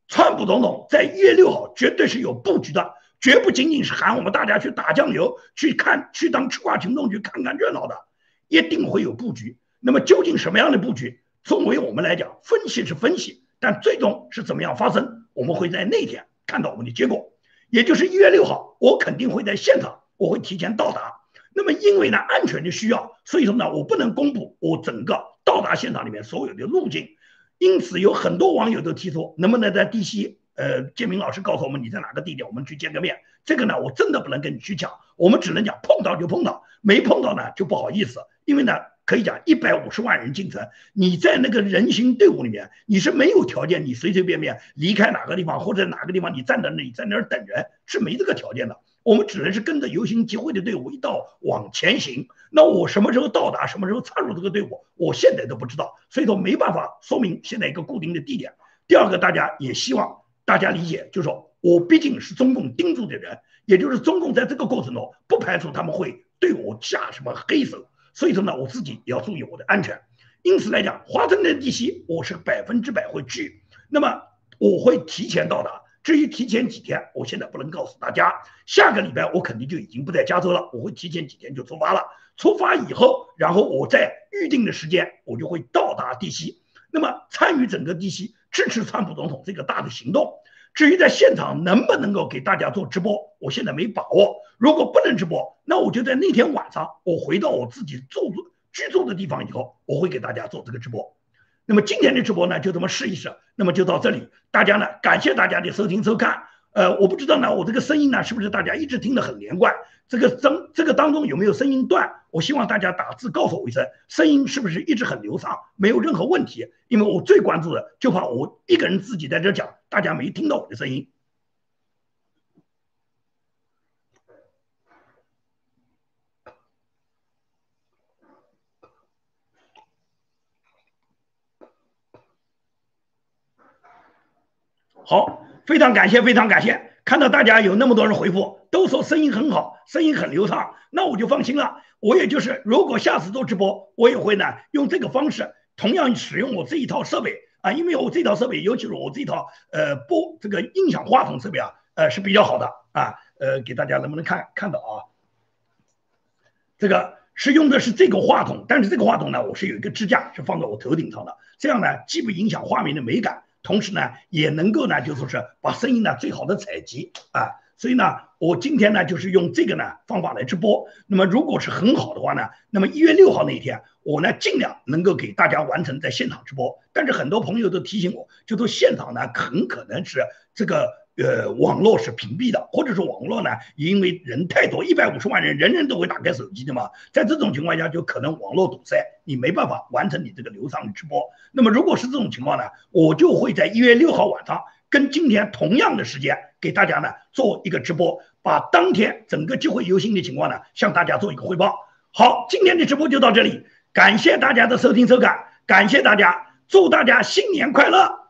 [0.07, 7.97] 川普总统在一月六号绝对是有布局的，绝不仅仅是喊我们大家去打酱油、去看、去当吃瓜群众去看看热闹的，
[8.47, 9.59] 一定会有布局。
[9.81, 11.25] 那么究竟什么样的布局？
[11.43, 17.33] 作为我们来讲，分析是分析，但最终是怎么样发生，我们会在那天看到我们的结果，
[17.75, 21.23] 也就是一月六号，我肯定会在现场，我会提前到达。
[21.53, 25.35] 那么因为呢安全的需要，所以说呢我不能公布我整个。
[25.45, 27.09] 到达现场里面所有的路径，
[27.59, 33.17] 因此有很多网友都提出，能不能在地西，呃，建明老师告诉我们你在哪个地点，我们去见个面。
[33.45, 38.21] 这个呢，我真的不能跟你去讲，我们只能讲碰到就碰到，没碰到呢就不好意思。
[38.45, 38.73] 因为呢，
[39.05, 48.81] 可以讲一百五十万人进城，你在那个人行队伍里面，你是没有条件，你随随便便离开哪个地方或者哪个地方，你站在那里在那儿等人是没这个条件的。
[49.03, 52.27] 我们只能是跟着游行集会的队伍一道往前行。
[52.51, 58.55] 那我什么时候到达，什么时候插入这个队伍，我现在都不知道，所以说没办法说明现在一个固定的地点。
[58.87, 70.01] 第二个，大家也希望大家理解，就是说我毕竟是中共盯住的人，也就是中共在这个过程中不排除他们会对我下什么黑手，所以说呢，我自己也要注意我的安全。
[70.43, 74.23] 因此来讲，华盛顿地区我是百分之百会去，那么
[74.59, 75.83] 我会提前到达。
[76.03, 78.31] 至于提前几天，我现在不能告诉大家。
[78.67, 82.03] 下个礼拜我肯定就已经不在加州了，我会提前几天就出发了。
[82.37, 86.63] 出发以后，然后我在预定的时间，我就会到达地西，
[86.93, 90.31] 那么参与整个地西支持川普总统这个大的行动。
[90.75, 94.37] 至于在现场能不能够给大家做直播，我现在没把握。
[94.59, 101.17] 如果不能直播，那我就在那天晚上，我回到我自己住住居住的地方以后，我会给大家做这个直播。
[101.65, 103.33] 那么今天的直播呢，就这么试一试。
[103.55, 106.43] 那么就到这里，大家呢，感谢大家的收听收看。
[106.73, 109.73] 呃，我不知道呢，我这个声音呢，是不是大家一直听得很连贯？
[110.09, 112.13] 这个当这个当中有没有声音断？
[112.35, 116.67] 我希望大家打字告诉我一声，声音是不是一直很流畅，没有任何问题？
[116.89, 121.13] 因为我最关注的，就怕我一个人自己在这讲，大家没听到我的声音。
[135.05, 136.93] 好，非常感谢，非常感谢！
[137.05, 141.83] 看到大家有那么多人回复，都说声音很好，声音很流畅，那我就放心了。
[142.01, 154.93] 我也就是，如果下次做直播，我也会呢用这个方式，同样使用我这一套设备啊，因为我这套设备，尤其是我这套呃播这个音响话筒设备啊，呃是比较好的啊，呃给大家能不能看看到啊？
[156.77, 163.44] 这个是用的是这个话筒，但是这个话筒呢，我是有一个支架，是放在我头顶上的，这样呢既不影响画面的美感。
[163.65, 168.05] 同时呢，也能够呢，就说是把声音呢最好的采集啊，所以呢，
[168.39, 170.87] 我今天呢就是用这个呢方法来直播。
[171.09, 176.79] 那么如果是很好的话呢，那么一月六号那一天，我呢尽量能够给大家完成在现场直播。
[176.93, 180.21] 但是很多朋友都提醒我，就说现场呢很可能是
[180.55, 181.04] 这个。
[181.17, 191.23] 呃，网络是屏蔽的，或者是网络呢，因为人太多，一百五十万人，人人都会打开手机的嘛，在这种情况下，就可能网络堵塞，你没办法完成你这个流畅的直播。
[191.53, 201.77] 那么，如果是这种情况呢，我就会在一月六号晚上，跟今天同样的时间，给大家呢做一个直播，把当天整个集会游行的情况呢，向大家做一个汇报。
[202.13, 208.24] 好，今天的直播就到这里，感谢大家的收听收看，感谢大家，祝大家新年快乐。